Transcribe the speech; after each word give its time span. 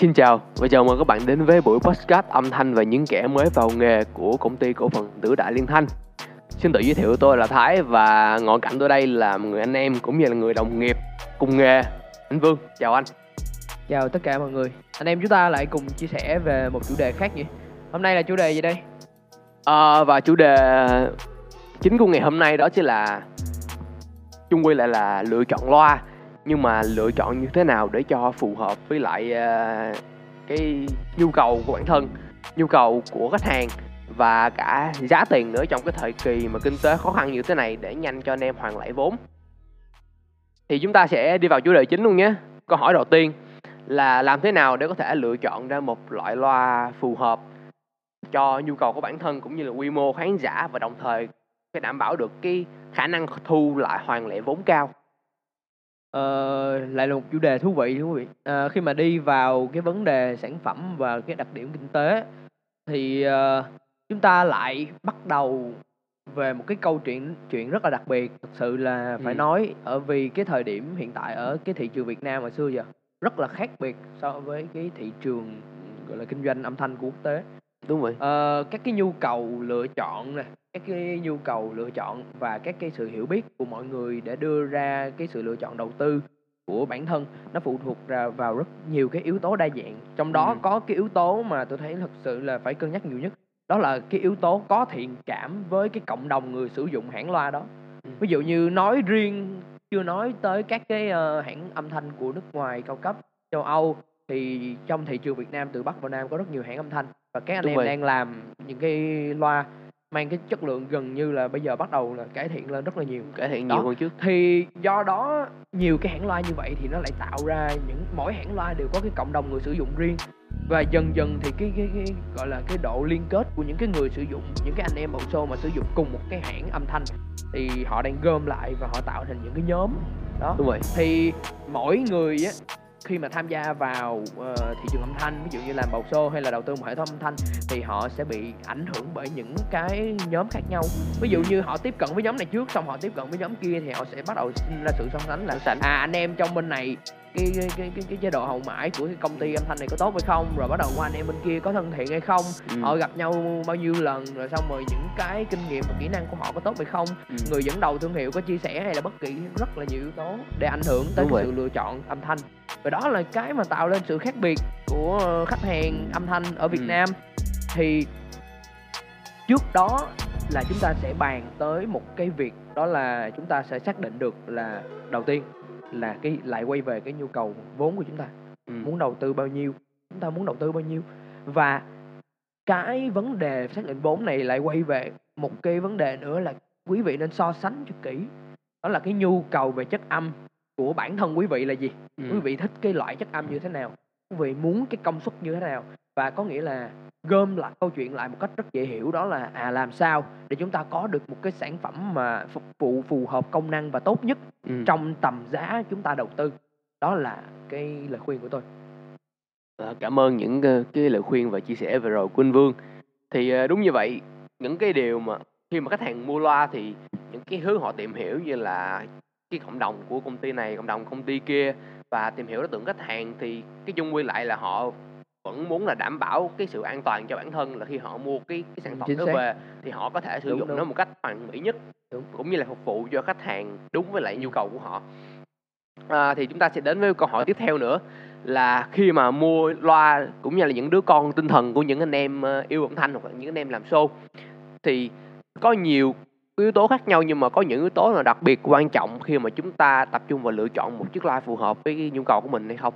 Xin 0.00 0.12
chào 0.12 0.40
và 0.56 0.68
chào 0.68 0.84
mừng 0.84 0.98
các 0.98 1.06
bạn 1.06 1.20
đến 1.26 1.44
với 1.44 1.60
buổi 1.60 1.78
podcast 1.80 2.26
âm 2.28 2.50
thanh 2.50 2.74
về 2.74 2.86
những 2.86 3.06
kẻ 3.06 3.26
mới 3.26 3.46
vào 3.54 3.70
nghề 3.76 4.04
của 4.04 4.36
công 4.36 4.56
ty 4.56 4.72
cổ 4.72 4.88
phần 4.88 5.10
Tử 5.20 5.34
Đại 5.34 5.52
Liên 5.52 5.66
Thanh. 5.66 5.86
Xin 6.48 6.72
tự 6.72 6.80
giới 6.80 6.94
thiệu 6.94 7.16
tôi 7.16 7.36
là 7.36 7.46
Thái 7.46 7.82
và 7.82 8.38
ngồi 8.42 8.60
cạnh 8.60 8.78
tôi 8.78 8.88
đây 8.88 9.06
là 9.06 9.36
người 9.36 9.60
anh 9.60 9.72
em 9.72 9.94
cũng 10.02 10.18
như 10.18 10.26
là 10.26 10.34
người 10.34 10.54
đồng 10.54 10.78
nghiệp 10.78 10.96
cùng 11.38 11.56
nghề. 11.56 11.82
Anh 12.30 12.40
Vương, 12.40 12.56
chào 12.78 12.94
anh. 12.94 13.04
Chào 13.88 14.08
tất 14.08 14.22
cả 14.22 14.38
mọi 14.38 14.50
người. 14.50 14.72
Anh 14.98 15.08
em 15.08 15.20
chúng 15.20 15.28
ta 15.28 15.48
lại 15.48 15.66
cùng 15.66 15.86
chia 15.96 16.06
sẻ 16.06 16.38
về 16.44 16.68
một 16.68 16.80
chủ 16.88 16.94
đề 16.98 17.12
khác 17.12 17.36
nhỉ? 17.36 17.44
Hôm 17.92 18.02
nay 18.02 18.14
là 18.14 18.22
chủ 18.22 18.36
đề 18.36 18.52
gì 18.52 18.60
đây? 18.60 18.76
À, 19.64 20.04
và 20.04 20.20
chủ 20.20 20.36
đề 20.36 20.56
chính 21.80 21.98
của 21.98 22.06
ngày 22.06 22.20
hôm 22.20 22.38
nay 22.38 22.56
đó 22.56 22.68
chính 22.68 22.84
là 22.84 23.22
chung 24.50 24.66
quy 24.66 24.74
lại 24.74 24.88
là 24.88 25.22
lựa 25.22 25.44
chọn 25.44 25.70
loa 25.70 26.02
nhưng 26.50 26.62
mà 26.62 26.82
lựa 26.82 27.10
chọn 27.10 27.40
như 27.40 27.46
thế 27.52 27.64
nào 27.64 27.88
để 27.92 28.02
cho 28.02 28.32
phù 28.32 28.54
hợp 28.54 28.88
với 28.88 29.00
lại 29.00 29.32
uh, 29.32 29.96
cái 30.46 30.86
nhu 31.16 31.30
cầu 31.30 31.62
của 31.66 31.72
bản 31.72 31.86
thân 31.86 32.08
nhu 32.56 32.66
cầu 32.66 33.02
của 33.12 33.28
khách 33.28 33.42
hàng 33.42 33.68
và 34.16 34.50
cả 34.50 34.92
giá 35.00 35.24
tiền 35.24 35.52
nữa 35.52 35.64
trong 35.64 35.80
cái 35.84 35.92
thời 35.98 36.12
kỳ 36.12 36.48
mà 36.48 36.58
kinh 36.58 36.76
tế 36.82 36.96
khó 36.96 37.12
khăn 37.12 37.32
như 37.32 37.42
thế 37.42 37.54
này 37.54 37.76
để 37.80 37.94
nhanh 37.94 38.22
cho 38.22 38.32
anh 38.32 38.40
em 38.40 38.54
hoàn 38.58 38.78
lại 38.78 38.92
vốn? 38.92 39.16
Thì 40.68 40.78
chúng 40.78 40.92
ta 40.92 41.06
sẽ 41.06 41.38
đi 41.38 41.48
vào 41.48 41.60
chủ 41.60 41.72
đề 41.72 41.84
chính 41.84 42.02
luôn 42.02 42.16
nhé. 42.16 42.34
Câu 42.66 42.78
hỏi 42.78 42.92
đầu 42.94 43.04
tiên 43.04 43.32
là 43.86 44.22
làm 44.22 44.40
thế 44.40 44.52
nào 44.52 44.76
để 44.76 44.88
có 44.88 44.94
thể 44.94 45.14
lựa 45.14 45.36
chọn 45.36 45.68
ra 45.68 45.80
một 45.80 46.12
loại 46.12 46.36
loa 46.36 46.92
phù 47.00 47.14
hợp 47.14 47.40
cho 48.32 48.60
nhu 48.60 48.74
cầu 48.74 48.92
của 48.92 49.00
bản 49.00 49.18
thân 49.18 49.40
cũng 49.40 49.56
như 49.56 49.64
là 49.64 49.70
quy 49.70 49.90
mô 49.90 50.12
khán 50.12 50.36
giả 50.36 50.68
và 50.72 50.78
đồng 50.78 50.94
thời 51.00 51.28
phải 51.72 51.80
đảm 51.80 51.98
bảo 51.98 52.16
được 52.16 52.30
cái 52.42 52.64
khả 52.92 53.06
năng 53.06 53.26
thu 53.44 53.78
lại 53.78 54.04
hoàn 54.04 54.26
lệ 54.26 54.40
vốn 54.40 54.62
cao? 54.62 54.90
Ờ, 56.10 56.78
lại 56.78 57.08
là 57.08 57.14
một 57.14 57.22
chủ 57.32 57.38
đề 57.38 57.58
thú 57.58 57.72
vị 57.72 57.98
thú 57.98 58.12
vị. 58.12 58.26
Ờ, 58.44 58.68
khi 58.68 58.80
mà 58.80 58.92
đi 58.92 59.18
vào 59.18 59.70
cái 59.72 59.82
vấn 59.82 60.04
đề 60.04 60.36
sản 60.36 60.58
phẩm 60.62 60.96
và 60.98 61.20
cái 61.20 61.36
đặc 61.36 61.46
điểm 61.54 61.68
kinh 61.72 61.88
tế 61.92 62.24
thì 62.86 63.22
ờ, 63.22 63.64
chúng 64.08 64.20
ta 64.20 64.44
lại 64.44 64.86
bắt 65.02 65.26
đầu 65.26 65.72
về 66.34 66.52
một 66.52 66.64
cái 66.66 66.76
câu 66.80 66.98
chuyện 67.04 67.34
chuyện 67.50 67.70
rất 67.70 67.84
là 67.84 67.90
đặc 67.90 68.08
biệt 68.08 68.32
thực 68.42 68.50
sự 68.54 68.76
là 68.76 69.18
phải 69.24 69.34
Ừ. 69.34 69.38
nói 69.38 69.74
ở 69.84 69.98
vì 69.98 70.28
cái 70.28 70.44
thời 70.44 70.64
điểm 70.64 70.96
hiện 70.96 71.10
tại 71.12 71.34
ở 71.34 71.56
cái 71.64 71.74
thị 71.74 71.88
trường 71.88 72.06
Việt 72.06 72.22
Nam 72.22 72.42
hồi 72.42 72.50
xưa 72.50 72.68
giờ 72.68 72.82
rất 73.20 73.38
là 73.38 73.48
khác 73.48 73.70
biệt 73.80 73.96
so 74.22 74.40
với 74.40 74.66
cái 74.74 74.90
thị 74.94 75.12
trường 75.20 75.60
gọi 76.08 76.18
là 76.18 76.24
kinh 76.24 76.44
doanh 76.44 76.62
âm 76.62 76.76
thanh 76.76 76.96
của 76.96 77.06
quốc 77.06 77.22
tế. 77.22 77.42
Đúng 77.88 78.00
vậy 78.00 78.16
Ờ, 78.18 78.64
các 78.70 78.80
cái 78.84 78.94
nhu 78.94 79.12
cầu 79.12 79.48
lựa 79.60 79.86
chọn 79.86 80.36
nè, 80.36 80.44
các 80.72 80.82
cái 80.86 81.20
nhu 81.22 81.36
cầu 81.36 81.72
lựa 81.74 81.90
chọn 81.90 82.22
và 82.38 82.58
các 82.58 82.74
cái 82.78 82.90
sự 82.90 83.06
hiểu 83.08 83.26
biết 83.26 83.44
của 83.58 83.64
mọi 83.64 83.84
người 83.84 84.20
để 84.20 84.36
đưa 84.36 84.66
ra 84.66 85.10
cái 85.16 85.26
sự 85.26 85.42
lựa 85.42 85.56
chọn 85.56 85.76
đầu 85.76 85.90
tư 85.98 86.22
của 86.66 86.86
bản 86.86 87.06
thân 87.06 87.26
nó 87.52 87.60
phụ 87.60 87.78
thuộc 87.84 87.96
ra 88.08 88.28
vào 88.28 88.56
rất 88.56 88.68
nhiều 88.90 89.08
cái 89.08 89.22
yếu 89.22 89.38
tố 89.38 89.56
đa 89.56 89.68
dạng. 89.76 89.94
Trong 90.16 90.32
đó 90.32 90.46
Ừ. 90.50 90.56
có 90.62 90.80
cái 90.80 90.94
yếu 90.96 91.08
tố 91.08 91.42
mà 91.42 91.64
tôi 91.64 91.78
thấy 91.78 91.96
thật 92.00 92.10
sự 92.22 92.40
là 92.40 92.58
phải 92.58 92.74
cân 92.74 92.92
nhắc 92.92 93.06
nhiều 93.06 93.18
nhất. 93.18 93.32
Đó 93.68 93.78
là 93.78 93.98
cái 93.98 94.20
yếu 94.20 94.34
tố 94.36 94.62
có 94.68 94.84
thiện 94.84 95.14
cảm 95.26 95.64
với 95.70 95.88
cái 95.88 96.02
cộng 96.06 96.28
đồng 96.28 96.52
người 96.52 96.68
sử 96.68 96.86
dụng 96.86 97.10
hãng 97.10 97.30
loa 97.30 97.50
đó. 97.50 97.62
Ừ. 98.02 98.10
Ví 98.20 98.28
dụ 98.28 98.40
như 98.40 98.70
nói 98.72 99.02
riêng 99.06 99.60
chưa 99.90 100.02
nói 100.02 100.34
tới 100.40 100.62
các 100.62 100.82
cái 100.88 101.10
ờ, 101.10 101.40
hãng 101.40 101.70
âm 101.74 101.88
thanh 101.88 102.04
của 102.18 102.32
nước 102.32 102.42
ngoài 102.52 102.82
cao 102.82 102.96
cấp 102.96 103.16
châu 103.50 103.62
Âu 103.62 103.96
thì 104.28 104.74
trong 104.86 105.04
thị 105.06 105.18
trường 105.18 105.36
Việt 105.36 105.52
Nam 105.52 105.68
từ 105.72 105.82
Bắc 105.82 106.00
vào 106.02 106.08
Nam 106.08 106.28
có 106.28 106.36
rất 106.36 106.50
nhiều 106.50 106.62
hãng 106.62 106.76
âm 106.76 106.90
thanh 106.90 107.06
và 107.34 107.40
các 107.40 107.54
anh 107.54 107.62
Đúng 107.62 107.70
em 107.70 107.76
rồi. 107.76 107.84
đang 107.86 108.02
làm 108.02 108.42
những 108.66 108.78
cái 108.78 108.98
loa 109.34 109.64
mang 110.14 110.28
cái 110.28 110.38
chất 110.48 110.64
lượng 110.64 110.86
gần 110.90 111.14
như 111.14 111.32
là 111.32 111.48
bây 111.48 111.60
giờ 111.60 111.76
bắt 111.76 111.90
đầu 111.90 112.14
là 112.14 112.24
cải 112.34 112.48
thiện 112.48 112.70
lên 112.70 112.84
rất 112.84 112.96
là 112.98 113.04
nhiều. 113.04 113.22
Cải 113.36 113.48
thiện 113.48 113.68
Đó. 113.68 113.74
nhiều 113.76 113.84
hơn 113.84 113.94
trước. 113.94 114.12
Thì 114.20 114.66
do 114.80 115.02
đó 115.02 115.46
nhiều 115.72 115.98
cái 116.00 116.12
hãng 116.12 116.26
loa 116.26 116.40
như 116.40 116.54
vậy 116.56 116.74
thì 116.80 116.88
nó 116.88 116.98
lại 116.98 117.12
tạo 117.18 117.38
ra 117.46 117.68
những 117.88 118.04
mỗi 118.16 118.32
hãng 118.32 118.54
loa 118.54 118.74
đều 118.74 118.88
có 118.92 119.00
cái 119.00 119.10
cộng 119.16 119.32
đồng 119.32 119.50
người 119.50 119.60
sử 119.60 119.72
dụng 119.72 119.88
riêng. 119.96 120.16
Và 120.68 120.80
dần 120.80 121.10
dần 121.14 121.38
thì 121.42 121.50
cái 121.58 121.72
cái, 121.76 121.88
cái 121.94 122.04
gọi 122.36 122.48
là 122.48 122.60
cái 122.68 122.78
độ 122.82 123.04
liên 123.08 123.22
kết 123.28 123.46
của 123.56 123.62
những 123.62 123.76
cái 123.76 123.88
người 123.88 124.10
sử 124.10 124.22
dụng 124.22 124.42
những 124.64 124.74
cái 124.76 124.86
anh 124.90 125.02
em 125.02 125.12
bầu 125.12 125.22
show 125.32 125.46
mà 125.46 125.56
sử 125.56 125.68
dụng 125.74 125.86
cùng 125.94 126.12
một 126.12 126.20
cái 126.30 126.40
hãng 126.40 126.70
âm 126.72 126.86
thanh 126.86 127.04
thì 127.52 127.84
họ 127.86 128.02
đang 128.02 128.16
gom 128.22 128.46
lại 128.46 128.74
và 128.80 128.86
họ 128.86 129.00
tạo 129.06 129.24
thành 129.24 129.36
những 129.44 129.52
cái 129.54 129.64
nhóm. 129.66 129.90
Đó. 130.40 130.54
Đúng 130.58 130.66
vậy 130.66 130.80
thì 130.96 131.32
mỗi 131.72 131.98
người 132.10 132.36
á 132.46 132.52
khi 133.04 133.18
mà 133.18 133.28
tham 133.28 133.48
gia 133.48 133.72
vào 133.72 134.22
ờ, 134.36 134.54
thị 134.56 134.88
trường 134.92 135.00
âm 135.00 135.14
thanh 135.18 135.42
ví 135.44 135.50
dụ 135.50 135.66
như 135.66 135.72
làm 135.72 135.88
bầu 135.92 136.04
show 136.10 136.28
hay 136.28 136.42
là 136.42 136.50
đầu 136.50 136.62
tư 136.62 136.74
một 136.76 136.86
hệ 136.86 136.94
thống 136.94 137.08
âm 137.10 137.18
thanh 137.18 137.34
thì 137.68 137.80
họ 137.80 138.08
sẽ 138.08 138.24
bị 138.24 138.52
ảnh 138.66 138.86
hưởng 138.94 139.06
bởi 139.14 139.28
những 139.34 139.54
cái 139.70 140.16
nhóm 140.28 140.48
khác 140.50 140.60
nhau. 140.70 140.82
Ví 141.20 141.28
dụ 141.28 141.42
như 141.48 141.60
họ 141.60 141.76
tiếp 141.76 141.94
cận 141.98 142.08
với 142.14 142.22
nhóm 142.22 142.36
này 142.36 142.46
trước 142.46 142.70
xong 142.70 142.86
họ 142.86 142.96
tiếp 142.96 143.12
cận 143.16 143.30
với 143.30 143.38
nhóm 143.38 143.54
kia 143.54 143.80
thì 143.80 143.90
họ 143.90 144.04
sẽ 144.12 144.22
bắt 144.26 144.36
đầu 144.36 144.52
sinh 144.54 144.84
ra 144.84 144.90
sự 144.98 145.08
so 145.12 145.18
sánh 145.18 145.46
là 145.46 145.58
sánh. 145.64 145.78
à 145.80 145.96
anh 145.96 146.12
em 146.12 146.34
trong 146.34 146.54
bên 146.54 146.68
này 146.68 146.96
cái 147.34 147.52
cái 147.56 147.68
cái 147.76 147.92
cái, 147.94 148.04
cái 148.08 148.18
chế 148.20 148.30
độ 148.30 148.46
hậu 148.46 148.62
mãi 148.66 148.90
của 148.98 149.06
cái 149.06 149.16
công 149.20 149.38
ty 149.38 149.54
âm 149.54 149.64
thanh 149.68 149.78
này 149.78 149.88
có 149.90 149.96
tốt 149.96 150.10
hay 150.10 150.20
không? 150.26 150.54
Rồi 150.56 150.68
bắt 150.68 150.76
đầu 150.78 150.90
qua 150.96 151.06
anh 151.06 151.12
em 151.16 151.26
bên 151.26 151.36
kia 151.44 151.60
có 151.60 151.72
thân 151.72 151.92
thiện 151.96 152.06
hay 152.10 152.20
không? 152.20 152.44
Ừ. 152.68 152.80
họ 152.80 152.96
gặp 152.96 153.10
nhau 153.16 153.62
bao 153.66 153.76
nhiêu 153.76 153.94
lần? 153.98 154.24
Rồi 154.34 154.48
xong 154.48 154.64
rồi 154.70 154.84
những 154.90 155.08
cái 155.16 155.46
kinh 155.50 155.60
nghiệm 155.68 155.84
và 155.88 155.94
kỹ 156.00 156.08
năng 156.08 156.26
của 156.30 156.36
họ 156.40 156.52
có 156.52 156.60
tốt 156.60 156.74
hay 156.78 156.84
không? 156.84 157.08
Ừ. 157.28 157.36
người 157.50 157.62
dẫn 157.64 157.80
đầu 157.80 157.98
thương 157.98 158.14
hiệu 158.14 158.30
có 158.30 158.40
chia 158.40 158.58
sẻ 158.58 158.82
hay 158.84 158.94
là 158.94 159.00
bất 159.00 159.12
kỳ 159.20 159.34
rất 159.58 159.78
là 159.78 159.84
nhiều 159.88 160.00
yếu 160.00 160.10
tố 160.16 160.36
để 160.58 160.66
ảnh 160.66 160.82
hưởng 160.86 161.06
tới 161.16 161.26
sự 161.30 161.52
lựa 161.52 161.68
chọn 161.68 162.02
âm 162.08 162.20
thanh 162.20 162.38
và 162.82 162.90
đó 162.90 163.08
là 163.08 163.22
cái 163.22 163.52
mà 163.52 163.64
tạo 163.64 163.88
lên 163.88 164.02
sự 164.06 164.18
khác 164.18 164.34
biệt 164.40 164.58
của 164.86 165.18
ờ, 165.22 165.44
khách 165.44 165.60
hàng 165.62 166.10
âm 166.12 166.26
thanh 166.26 166.42
ở 166.56 166.68
Việt 166.68 166.80
Ừ. 166.80 166.84
Nam. 166.86 167.08
Thì 167.74 168.06
trước 169.48 169.62
đó 169.74 170.08
là 170.50 170.62
chúng 170.68 170.78
ta 170.80 170.94
sẽ 170.94 171.14
bàn 171.18 171.46
tới 171.58 171.86
một 171.86 172.02
cái 172.16 172.30
việc 172.30 172.54
đó 172.74 172.86
là 172.86 173.30
chúng 173.36 173.46
ta 173.46 173.62
sẽ 173.62 173.78
xác 173.78 174.00
định 174.00 174.18
được 174.18 174.34
là 174.46 174.82
đầu 175.10 175.22
tiên 175.22 175.42
là 175.92 176.16
cái 176.22 176.38
lại 176.44 176.62
quay 176.62 176.80
về 176.80 177.00
cái 177.00 177.12
nhu 177.12 177.26
cầu 177.26 177.54
vốn 177.76 177.96
của 177.96 178.02
chúng 178.02 178.16
ta. 178.16 178.26
Ừ. 178.66 178.72
muốn 178.84 178.98
đầu 178.98 179.14
tư 179.20 179.32
bao 179.32 179.46
nhiêu? 179.46 179.74
Chúng 180.10 180.20
ta 180.20 180.30
muốn 180.30 180.46
đầu 180.46 180.56
tư 180.56 180.72
bao 180.72 180.80
nhiêu? 180.80 181.02
Và 181.44 181.82
cái 182.66 183.10
vấn 183.10 183.38
đề 183.38 183.68
xác 183.68 183.84
định 183.86 184.00
vốn 184.00 184.24
này 184.24 184.38
lại 184.38 184.58
quay 184.58 184.82
về 184.82 185.10
một 185.36 185.62
cái 185.62 185.80
vấn 185.80 185.96
đề 185.96 186.16
nữa 186.16 186.40
là 186.40 186.54
quý 186.88 187.02
vị 187.02 187.16
nên 187.16 187.30
so 187.30 187.52
sánh 187.52 187.84
cho 187.88 187.94
kỹ. 188.02 188.18
Đó 188.82 188.88
là 188.88 188.98
cái 188.98 189.12
nhu 189.14 189.44
cầu 189.50 189.70
về 189.72 189.84
chất 189.84 190.00
âm 190.08 190.32
của 190.80 190.92
bản 190.92 191.16
thân 191.16 191.38
quý 191.38 191.46
vị 191.46 191.64
là 191.64 191.72
gì? 191.74 191.90
Ừ. 192.16 192.24
quý 192.32 192.40
vị 192.40 192.56
thích 192.56 192.70
cái 192.80 192.92
loại 192.92 193.16
chất 193.16 193.28
âm 193.32 193.50
như 193.50 193.58
thế 193.58 193.68
nào? 193.68 193.90
Quý 194.30 194.36
vị 194.38 194.54
muốn 194.62 194.86
cái 194.86 194.98
công 195.02 195.20
suất 195.20 195.34
như 195.42 195.54
thế 195.54 195.60
nào? 195.60 195.84
Và 196.16 196.30
có 196.30 196.44
nghĩa 196.44 196.62
là 196.62 196.90
gom 197.22 197.56
lại 197.56 197.72
câu 197.80 197.90
chuyện 197.90 198.14
lại 198.14 198.28
một 198.28 198.36
cách 198.40 198.50
rất 198.56 198.72
dễ 198.72 198.84
hiểu 198.84 199.10
đó 199.10 199.24
là 199.24 199.50
à 199.54 199.70
làm 199.70 199.92
sao 199.92 200.24
để 200.48 200.56
chúng 200.56 200.70
ta 200.70 200.84
có 200.90 201.06
được 201.06 201.30
một 201.30 201.36
cái 201.42 201.52
sản 201.52 201.78
phẩm 201.82 202.14
mà 202.14 202.46
phục 202.48 202.62
vụ 202.78 203.02
phù 203.08 203.26
hợp 203.26 203.50
công 203.50 203.70
năng 203.70 203.90
và 203.90 204.00
tốt 204.00 204.24
nhất 204.24 204.38
Ừ. 204.68 204.74
trong 204.86 205.14
tầm 205.20 205.42
giá 205.50 205.82
chúng 205.90 206.02
ta 206.02 206.14
đầu 206.14 206.28
tư. 206.36 206.52
Đó 207.00 207.14
là 207.14 207.42
cái 207.68 208.06
lời 208.08 208.20
khuyên 208.20 208.38
của 208.38 208.48
tôi. 208.48 208.62
Ờ, 209.76 209.94
cảm 210.00 210.18
ơn 210.20 210.36
những 210.36 210.62
ờ, 210.62 210.84
cái 210.92 211.10
lời 211.10 211.22
khuyên 211.22 211.50
và 211.50 211.60
chia 211.60 211.74
sẻ 211.74 211.98
vừa 211.98 212.10
rồi 212.10 212.28
của 212.28 212.42
anh 212.42 212.52
Vương. 212.52 212.72
Thì 213.30 213.50
ờ, 213.50 213.66
đúng 213.66 213.80
như 213.80 213.92
vậy 213.92 214.20
những 214.58 214.76
cái 214.76 214.92
điều 214.92 215.20
mà 215.20 215.38
khi 215.70 215.80
mà 215.80 215.90
khách 215.90 216.00
hàng 216.00 216.26
mua 216.26 216.38
loa 216.38 216.66
thì 216.66 216.94
những 217.32 217.42
cái 217.46 217.58
hướng 217.58 217.80
họ 217.80 217.92
tìm 217.92 218.14
hiểu 218.14 218.38
như 218.44 218.56
là 218.56 219.06
cái 219.50 219.60
cộng 219.66 219.78
đồng 219.78 220.02
của 220.08 220.20
công 220.20 220.36
ty 220.36 220.52
này 220.52 220.76
cộng 220.76 220.86
đồng 220.86 221.04
công 221.04 221.22
ty 221.22 221.38
kia 221.38 221.74
và 222.10 222.30
tìm 222.30 222.46
hiểu 222.46 222.58
đối 222.60 222.68
tượng 222.68 222.84
khách 222.84 223.00
hàng 223.00 223.34
thì 223.38 223.62
cái 223.86 223.92
chung 223.92 224.14
quy 224.14 224.22
lại 224.22 224.44
là 224.46 224.56
họ 224.56 224.90
vẫn 225.44 225.68
muốn 225.68 225.86
là 225.86 225.94
đảm 225.94 226.18
bảo 226.18 226.50
cái 226.56 226.66
sự 226.66 226.82
an 226.82 227.02
toàn 227.02 227.26
cho 227.28 227.36
bản 227.36 227.50
thân 227.50 227.76
là 227.76 227.84
khi 227.86 227.98
họ 227.98 228.18
mua 228.18 228.38
cái 228.38 228.64
cái 228.76 228.80
sản 228.84 228.92
Ừ, 228.92 228.96
phẩm 228.98 229.06
chính 229.06 229.18
đó 229.18 229.26
xác. 229.26 229.32
về 229.34 229.54
thì 229.82 229.90
họ 229.90 230.10
có 230.10 230.20
thể 230.20 230.40
sử 230.40 230.50
Đúng, 230.50 230.58
dụng 230.58 230.68
đúng. 230.68 230.76
nó 230.76 230.84
một 230.84 230.94
cách 230.96 231.08
hoàn 231.22 231.46
mỹ 231.52 231.58
nhất 231.58 231.76
Đúng. 232.12 232.22
cũng 232.36 232.50
như 232.50 232.56
là 232.56 232.64
phục 232.64 232.84
vụ 232.84 233.06
cho 233.12 233.22
khách 233.22 233.42
hàng 233.42 233.78
đúng 233.92 234.12
với 234.12 234.22
lại 234.22 234.36
nhu 234.36 234.50
cầu 234.50 234.68
của 234.72 234.78
họ 234.78 235.02
à, 236.08 236.34
thì 236.34 236.46
chúng 236.46 236.58
ta 236.58 236.68
sẽ 236.74 236.80
đến 236.80 237.00
với 237.00 237.14
câu 237.14 237.28
hỏi 237.28 237.44
tiếp 237.44 237.56
theo 237.58 237.78
nữa 237.78 237.98
là 238.44 238.88
khi 238.92 239.12
mà 239.12 239.30
mua 239.30 239.68
loa 239.68 240.26
cũng 240.42 240.56
như 240.56 240.64
là 240.64 240.72
những 240.72 240.90
đứa 240.90 241.00
con 241.00 241.32
tinh 241.32 241.48
thần 241.48 241.74
của 241.74 241.82
những 241.82 242.00
anh 242.00 242.12
em 242.12 242.42
ờ, 242.42 242.64
yêu 242.68 242.82
âm 242.82 242.94
thanh 242.94 243.12
hoặc 243.12 243.24
là 243.24 243.30
những 243.38 243.48
anh 243.48 243.58
em 243.58 243.68
làm 243.68 243.82
show 243.90 244.08
thì 244.82 245.10
có 245.60 245.72
nhiều 245.72 246.14
yếu 246.60 246.72
tố 246.72 246.86
khác 246.86 247.08
nhau 247.08 247.22
nhưng 247.22 247.40
mà 247.40 247.48
có 247.48 247.62
những 247.62 247.80
yếu 247.80 247.90
tố 247.90 248.12
là 248.12 248.22
đặc 248.22 248.42
biệt 248.42 248.60
quan 248.62 248.88
trọng 248.88 249.20
khi 249.20 249.38
mà 249.38 249.50
chúng 249.50 249.72
ta 249.72 250.04
tập 250.04 250.22
trung 250.28 250.42
vào 250.42 250.52
lựa 250.52 250.68
chọn 250.68 250.98
một 250.98 251.12
chiếc 251.12 251.24
loa 251.24 251.40
phù 251.40 251.56
hợp 251.56 251.84
với 251.84 251.94
cái 251.94 252.10
nhu 252.10 252.22
cầu 252.22 252.40
của 252.40 252.48
mình 252.48 252.68
hay 252.68 252.76
không 252.76 252.94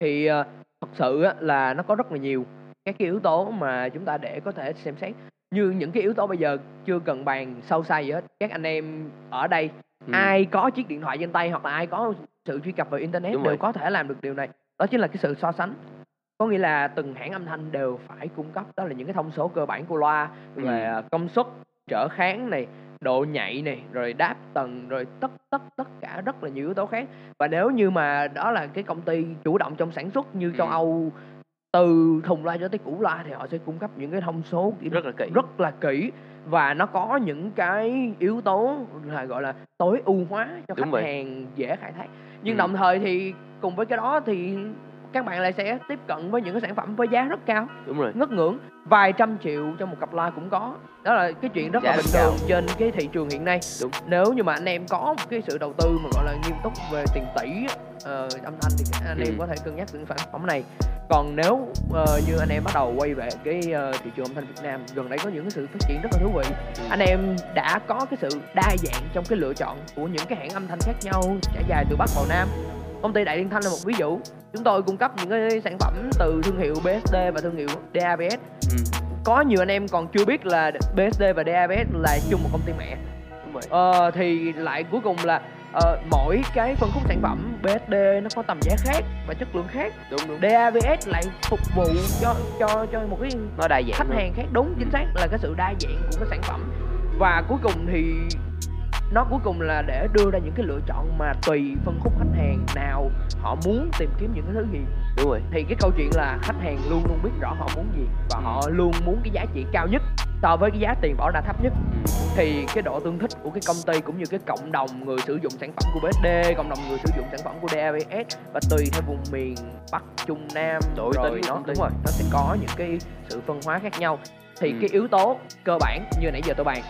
thì 0.00 0.26
ờ, 0.26 0.44
thật 0.80 0.88
sự 0.92 1.24
là 1.40 1.74
nó 1.74 1.82
có 1.82 1.94
rất 1.94 2.12
là 2.12 2.18
nhiều 2.18 2.44
các 2.84 2.94
cái 2.98 3.08
yếu 3.08 3.20
tố 3.20 3.50
mà 3.50 3.88
chúng 3.88 4.04
ta 4.04 4.18
để 4.18 4.40
có 4.40 4.52
thể 4.52 4.72
xem 4.72 4.94
xét 5.00 5.14
như 5.54 5.70
những 5.70 5.90
cái 5.92 6.02
yếu 6.02 6.14
tố 6.14 6.26
bây 6.26 6.38
giờ 6.38 6.58
chưa 6.84 6.98
cần 6.98 7.24
bàn 7.24 7.54
sâu 7.62 7.84
xa 7.84 7.98
gì 7.98 8.10
hết 8.10 8.24
các 8.40 8.50
anh 8.50 8.62
em 8.62 9.10
ở 9.30 9.46
đây 9.46 9.70
Ừ. 10.06 10.10
ai 10.12 10.44
có 10.44 10.70
chiếc 10.70 10.88
điện 10.88 11.00
thoại 11.00 11.18
trên 11.18 11.32
tay 11.32 11.50
hoặc 11.50 11.64
là 11.64 11.70
ai 11.70 11.86
có 11.86 12.12
sự 12.44 12.60
truy 12.64 12.72
cập 12.72 12.90
vào 12.90 13.00
internet 13.00 13.32
Đúng 13.32 13.42
đều 13.42 13.50
rồi. 13.50 13.56
có 13.58 13.72
thể 13.72 13.90
làm 13.90 14.08
được 14.08 14.20
điều 14.22 14.34
này 14.34 14.48
đó 14.78 14.86
chính 14.86 15.00
là 15.00 15.06
cái 15.06 15.16
sự 15.16 15.34
so 15.34 15.52
sánh 15.52 15.74
có 16.38 16.46
nghĩa 16.46 16.58
là 16.58 16.88
từng 16.88 17.14
hãng 17.14 17.32
âm 17.32 17.46
thanh 17.46 17.72
đều 17.72 17.98
phải 18.08 18.28
cung 18.28 18.50
cấp 18.52 18.64
đó 18.76 18.84
là 18.84 18.92
những 18.92 19.06
cái 19.06 19.14
thông 19.14 19.30
số 19.30 19.48
cơ 19.48 19.66
bản 19.66 19.84
của 19.86 19.96
loa 19.96 20.30
Ừ. 20.56 20.62
về 20.64 20.84
ờ, 20.84 21.02
công 21.10 21.28
suất 21.28 21.46
trở 21.86 22.08
kháng 22.08 22.50
này 22.50 22.66
độ 23.00 23.24
nhạy 23.30 23.62
này 23.62 23.78
rồi 23.92 24.12
đáp 24.12 24.34
tần 24.54 24.88
rồi 24.88 25.06
tất 25.20 25.30
tất 25.50 25.62
tất 25.76 25.88
cả 26.00 26.22
rất 26.24 26.42
là 26.44 26.48
nhiều 26.48 26.64
yếu 26.66 26.74
tố 26.74 26.86
khác 26.86 27.06
và 27.38 27.48
nếu 27.48 27.70
như 27.70 27.90
mà 27.90 28.28
đó 28.28 28.50
là 28.50 28.66
cái 28.66 28.84
công 28.84 29.00
ty 29.00 29.24
chủ 29.44 29.58
động 29.58 29.74
trong 29.76 29.92
sản 29.92 30.10
xuất 30.10 30.34
như 30.36 30.52
châu 30.58 30.66
Ừ. 30.66 30.70
Âu 30.70 31.12
từ 31.72 32.20
thùng 32.24 32.44
loa 32.44 32.56
cho 32.56 32.68
tới 32.68 32.78
củ 32.78 33.00
loa 33.00 33.22
thì 33.26 33.32
họ 33.32 33.46
sẽ 33.46 33.58
cung 33.58 33.78
cấp 33.78 33.90
những 33.96 34.10
cái 34.10 34.20
thông 34.20 34.42
số 34.42 34.72
kỹ 34.80 34.88
rất 34.88 35.04
là 35.04 35.12
kỹ 35.12 35.30
rất 35.34 35.60
là 35.60 35.70
kỹ 35.70 36.10
và 36.46 36.74
nó 36.74 36.86
có 36.86 37.16
những 37.16 37.50
cái 37.50 38.12
yếu 38.18 38.40
tố 38.40 38.76
là 39.06 39.24
gọi 39.24 39.42
là 39.42 39.54
tối 39.78 40.02
ưu 40.04 40.24
hóa 40.30 40.48
cho 40.68 40.74
Đúng 40.74 40.84
khách 40.84 40.90
vậy. 40.90 41.02
hàng 41.02 41.46
dễ 41.54 41.76
khai 41.76 41.92
thác 41.92 42.06
nhưng 42.42 42.54
Ừ. 42.56 42.58
đồng 42.58 42.74
thời 42.74 42.98
thì 42.98 43.34
cùng 43.60 43.76
với 43.76 43.86
cái 43.86 43.96
đó 43.96 44.20
thì 44.26 44.56
các 45.14 45.24
bạn 45.26 45.40
lại 45.40 45.52
sẽ 45.52 45.78
tiếp 45.88 45.98
cận 46.06 46.30
với 46.30 46.42
những 46.42 46.54
cái 46.54 46.60
sản 46.60 46.74
phẩm 46.74 46.96
với 46.96 47.08
giá 47.08 47.22
rất 47.24 47.40
cao 47.46 47.68
đúng 47.86 47.98
rồi 48.00 48.12
ngất 48.14 48.30
ngưỡng 48.30 48.58
vài 48.84 49.12
trăm 49.12 49.36
triệu 49.44 49.64
cho 49.78 49.86
một 49.86 49.96
cặp 50.00 50.14
loa 50.14 50.30
cũng 50.30 50.50
có 50.50 50.74
đó 51.02 51.14
là 51.14 51.32
cái 51.32 51.50
chuyện 51.54 51.70
rất 51.70 51.82
Giá 51.82 51.90
là 51.90 51.96
bình 51.96 52.06
cao. 52.12 52.24
thường 52.24 52.36
trên 52.48 52.66
cái 52.78 52.90
thị 52.90 53.08
trường 53.12 53.28
hiện 53.30 53.44
nay 53.44 53.60
Đúng. 53.82 53.90
nếu 54.06 54.24
như 54.32 54.42
mà 54.42 54.52
anh 54.52 54.64
em 54.64 54.86
có 54.88 54.98
một 55.18 55.30
cái 55.30 55.42
sự 55.48 55.58
đầu 55.58 55.72
tư 55.78 55.98
mà 56.02 56.08
gọi 56.14 56.24
là 56.24 56.32
nghiêm 56.32 56.56
túc 56.64 56.72
về 56.92 57.04
tiền 57.14 57.24
tỷ 57.40 57.66
ờ, 58.04 58.28
âm 58.44 58.54
thanh 58.60 58.72
thì 58.78 58.84
anh 59.08 59.18
em 59.18 59.28
Ừ. 59.28 59.34
có 59.38 59.46
thể 59.46 59.54
cân 59.64 59.76
nhắc 59.76 59.88
những 59.92 60.06
sản 60.06 60.16
phẩm 60.32 60.46
này 60.46 60.64
còn 61.10 61.36
nếu 61.36 61.68
ờ, 61.92 62.20
như 62.28 62.36
anh 62.38 62.48
em 62.48 62.62
bắt 62.64 62.70
đầu 62.74 62.94
quay 62.98 63.14
về 63.14 63.28
cái 63.44 63.60
ờ, 63.72 63.92
thị 64.04 64.10
trường 64.16 64.26
âm 64.26 64.34
thanh 64.34 64.44
Việt 64.46 64.62
Nam 64.62 64.80
gần 64.94 65.08
đây 65.08 65.18
có 65.24 65.30
những 65.30 65.42
cái 65.44 65.50
sự 65.50 65.66
phát 65.72 65.78
triển 65.88 66.00
rất 66.02 66.08
là 66.12 66.18
thú 66.22 66.30
vị 66.36 66.44
Ừ. 66.78 66.84
anh 66.90 67.00
em 67.00 67.18
đã 67.54 67.78
có 67.86 68.06
cái 68.10 68.18
sự 68.20 68.28
đa 68.54 68.76
dạng 68.82 69.02
trong 69.14 69.24
cái 69.28 69.38
lựa 69.38 69.54
chọn 69.54 69.76
của 69.96 70.06
những 70.06 70.26
cái 70.28 70.38
hãng 70.38 70.50
âm 70.50 70.66
thanh 70.66 70.78
khác 70.82 70.94
nhau 71.02 71.22
trải 71.54 71.64
dài 71.68 71.84
từ 71.90 71.96
Bắc 71.96 72.10
vào 72.16 72.24
Nam 72.28 72.48
công 73.04 73.12
ty 73.12 73.24
Đại 73.24 73.36
Liên 73.36 73.50
Thanh 73.50 73.62
là 73.64 73.70
một 73.70 73.76
ví 73.84 73.94
dụ. 73.98 74.18
Chúng 74.52 74.64
tôi 74.64 74.82
cung 74.82 74.96
cấp 74.96 75.12
những 75.16 75.30
cái 75.30 75.60
sản 75.60 75.76
phẩm 75.80 76.10
từ 76.18 76.40
thương 76.44 76.58
hiệu 76.58 76.74
BSD 76.74 77.14
và 77.14 77.40
thương 77.42 77.56
hiệu 77.56 77.68
DABS 77.94 78.36
ừ. 78.70 78.76
có 79.24 79.40
nhiều 79.40 79.62
anh 79.62 79.68
em 79.68 79.88
còn 79.88 80.08
chưa 80.08 80.24
biết 80.24 80.46
là 80.46 80.70
BSD 80.70 81.22
và 81.36 81.44
DABS 81.46 81.90
là 81.92 82.18
chung 82.30 82.42
một 82.42 82.48
công 82.52 82.60
ty 82.66 82.72
mẹ. 82.78 82.96
Ờ, 83.68 84.10
thì 84.10 84.52
lại 84.52 84.84
cuối 84.84 85.00
cùng 85.04 85.16
là 85.24 85.40
ờ, 85.72 85.98
mỗi 86.10 86.42
cái 86.54 86.74
phân 86.74 86.90
khúc 86.94 87.02
sản 87.08 87.20
phẩm 87.22 87.58
BSD 87.62 87.94
nó 88.22 88.28
có 88.36 88.42
tầm 88.42 88.58
giá 88.62 88.76
khác 88.78 89.04
và 89.26 89.34
chất 89.34 89.56
lượng 89.56 89.68
khác. 89.68 89.92
Đúng 90.10 90.20
đúng. 90.28 90.38
DABS 90.42 91.08
lại 91.08 91.22
phục 91.42 91.60
vụ 91.76 91.86
cho 92.22 92.34
cho 92.58 92.86
cho 92.92 93.00
một 93.00 93.18
cái 93.20 93.30
nó 93.58 93.68
đa 93.68 93.82
dạng 93.82 94.08
khách 94.08 94.16
hàng 94.16 94.32
khác. 94.36 94.44
Đúng 94.52 94.74
chính 94.78 94.90
xác 94.90 95.04
là 95.14 95.26
cái 95.26 95.38
sự 95.38 95.54
đa 95.56 95.74
dạng 95.80 96.02
của 96.10 96.16
cái 96.20 96.28
sản 96.30 96.40
phẩm. 96.42 96.60
Và 97.18 97.42
cuối 97.48 97.58
cùng 97.62 97.86
thì 97.92 98.14
nó 99.14 99.24
cuối 99.30 99.38
cùng 99.44 99.60
là 99.60 99.82
để 99.82 100.08
đưa 100.12 100.30
ra 100.32 100.38
những 100.38 100.52
cái 100.56 100.66
lựa 100.66 100.80
chọn 100.86 101.18
mà 101.18 101.32
tùy 101.46 101.76
phân 101.84 101.98
khúc 102.00 102.12
khách 102.18 102.36
hàng 102.36 102.66
nào 102.74 103.10
họ 103.42 103.56
muốn 103.66 103.90
tìm 103.98 104.10
kiếm 104.18 104.32
những 104.34 104.44
cái 104.44 104.54
thứ 104.54 104.66
gì 104.72 104.78
đúng 105.16 105.26
rồi 105.30 105.40
thì 105.52 105.62
cái 105.68 105.76
câu 105.80 105.90
chuyện 105.96 106.10
là 106.14 106.38
khách 106.42 106.56
hàng 106.62 106.78
luôn 106.90 107.02
luôn 107.08 107.18
biết 107.22 107.30
rõ 107.40 107.54
họ 107.58 107.68
muốn 107.76 107.86
gì 107.96 108.04
và 108.30 108.36
Ừ. 108.38 108.42
họ 108.44 108.62
luôn 108.68 108.92
muốn 109.04 109.20
cái 109.24 109.30
giá 109.32 109.44
trị 109.54 109.66
cao 109.72 109.86
nhất 109.86 110.02
so 110.42 110.56
với 110.56 110.70
cái 110.70 110.80
giá 110.80 110.94
tiền 111.00 111.16
bỏ 111.16 111.30
ra 111.30 111.40
thấp 111.40 111.62
nhất 111.62 111.72
ừ. 112.04 112.10
thì 112.36 112.66
cái 112.74 112.82
độ 112.82 113.00
tương 113.00 113.18
thích 113.18 113.30
của 113.42 113.50
cái 113.50 113.60
công 113.66 113.76
ty 113.86 114.00
cũng 114.00 114.18
như 114.18 114.24
cái 114.30 114.40
cộng 114.46 114.72
đồng 114.72 115.04
người 115.06 115.18
sử 115.18 115.38
dụng 115.42 115.50
sản 115.50 115.72
phẩm 115.76 115.84
của 115.94 116.00
BSD 116.08 116.26
cộng 116.56 116.68
đồng 116.68 116.78
người 116.88 116.98
sử 117.04 117.10
dụng 117.16 117.26
sản 117.30 117.40
phẩm 117.44 117.54
của 117.60 117.68
DABS 117.68 118.36
và 118.52 118.60
tùy 118.70 118.84
theo 118.92 119.02
vùng 119.06 119.22
miền 119.32 119.54
Bắc 119.92 120.02
Trung 120.26 120.48
Nam 120.54 120.80
Đổi 120.96 121.12
rồi 121.16 121.40
nó 121.48 121.60
đúng 121.66 121.76
rồi 121.76 121.90
nó 122.04 122.10
sẽ 122.10 122.24
có 122.32 122.56
những 122.60 122.70
cái 122.76 122.98
sự 123.28 123.40
phân 123.46 123.60
hóa 123.66 123.78
khác 123.78 123.92
nhau 124.00 124.18
thì 124.60 124.70
Ừ. 124.70 124.76
cái 124.80 124.90
yếu 124.92 125.08
tố 125.08 125.36
cơ 125.64 125.78
bản 125.80 126.04
như 126.20 126.30
nãy 126.30 126.42
giờ 126.44 126.54
tôi 126.56 126.64
bàn 126.64 126.82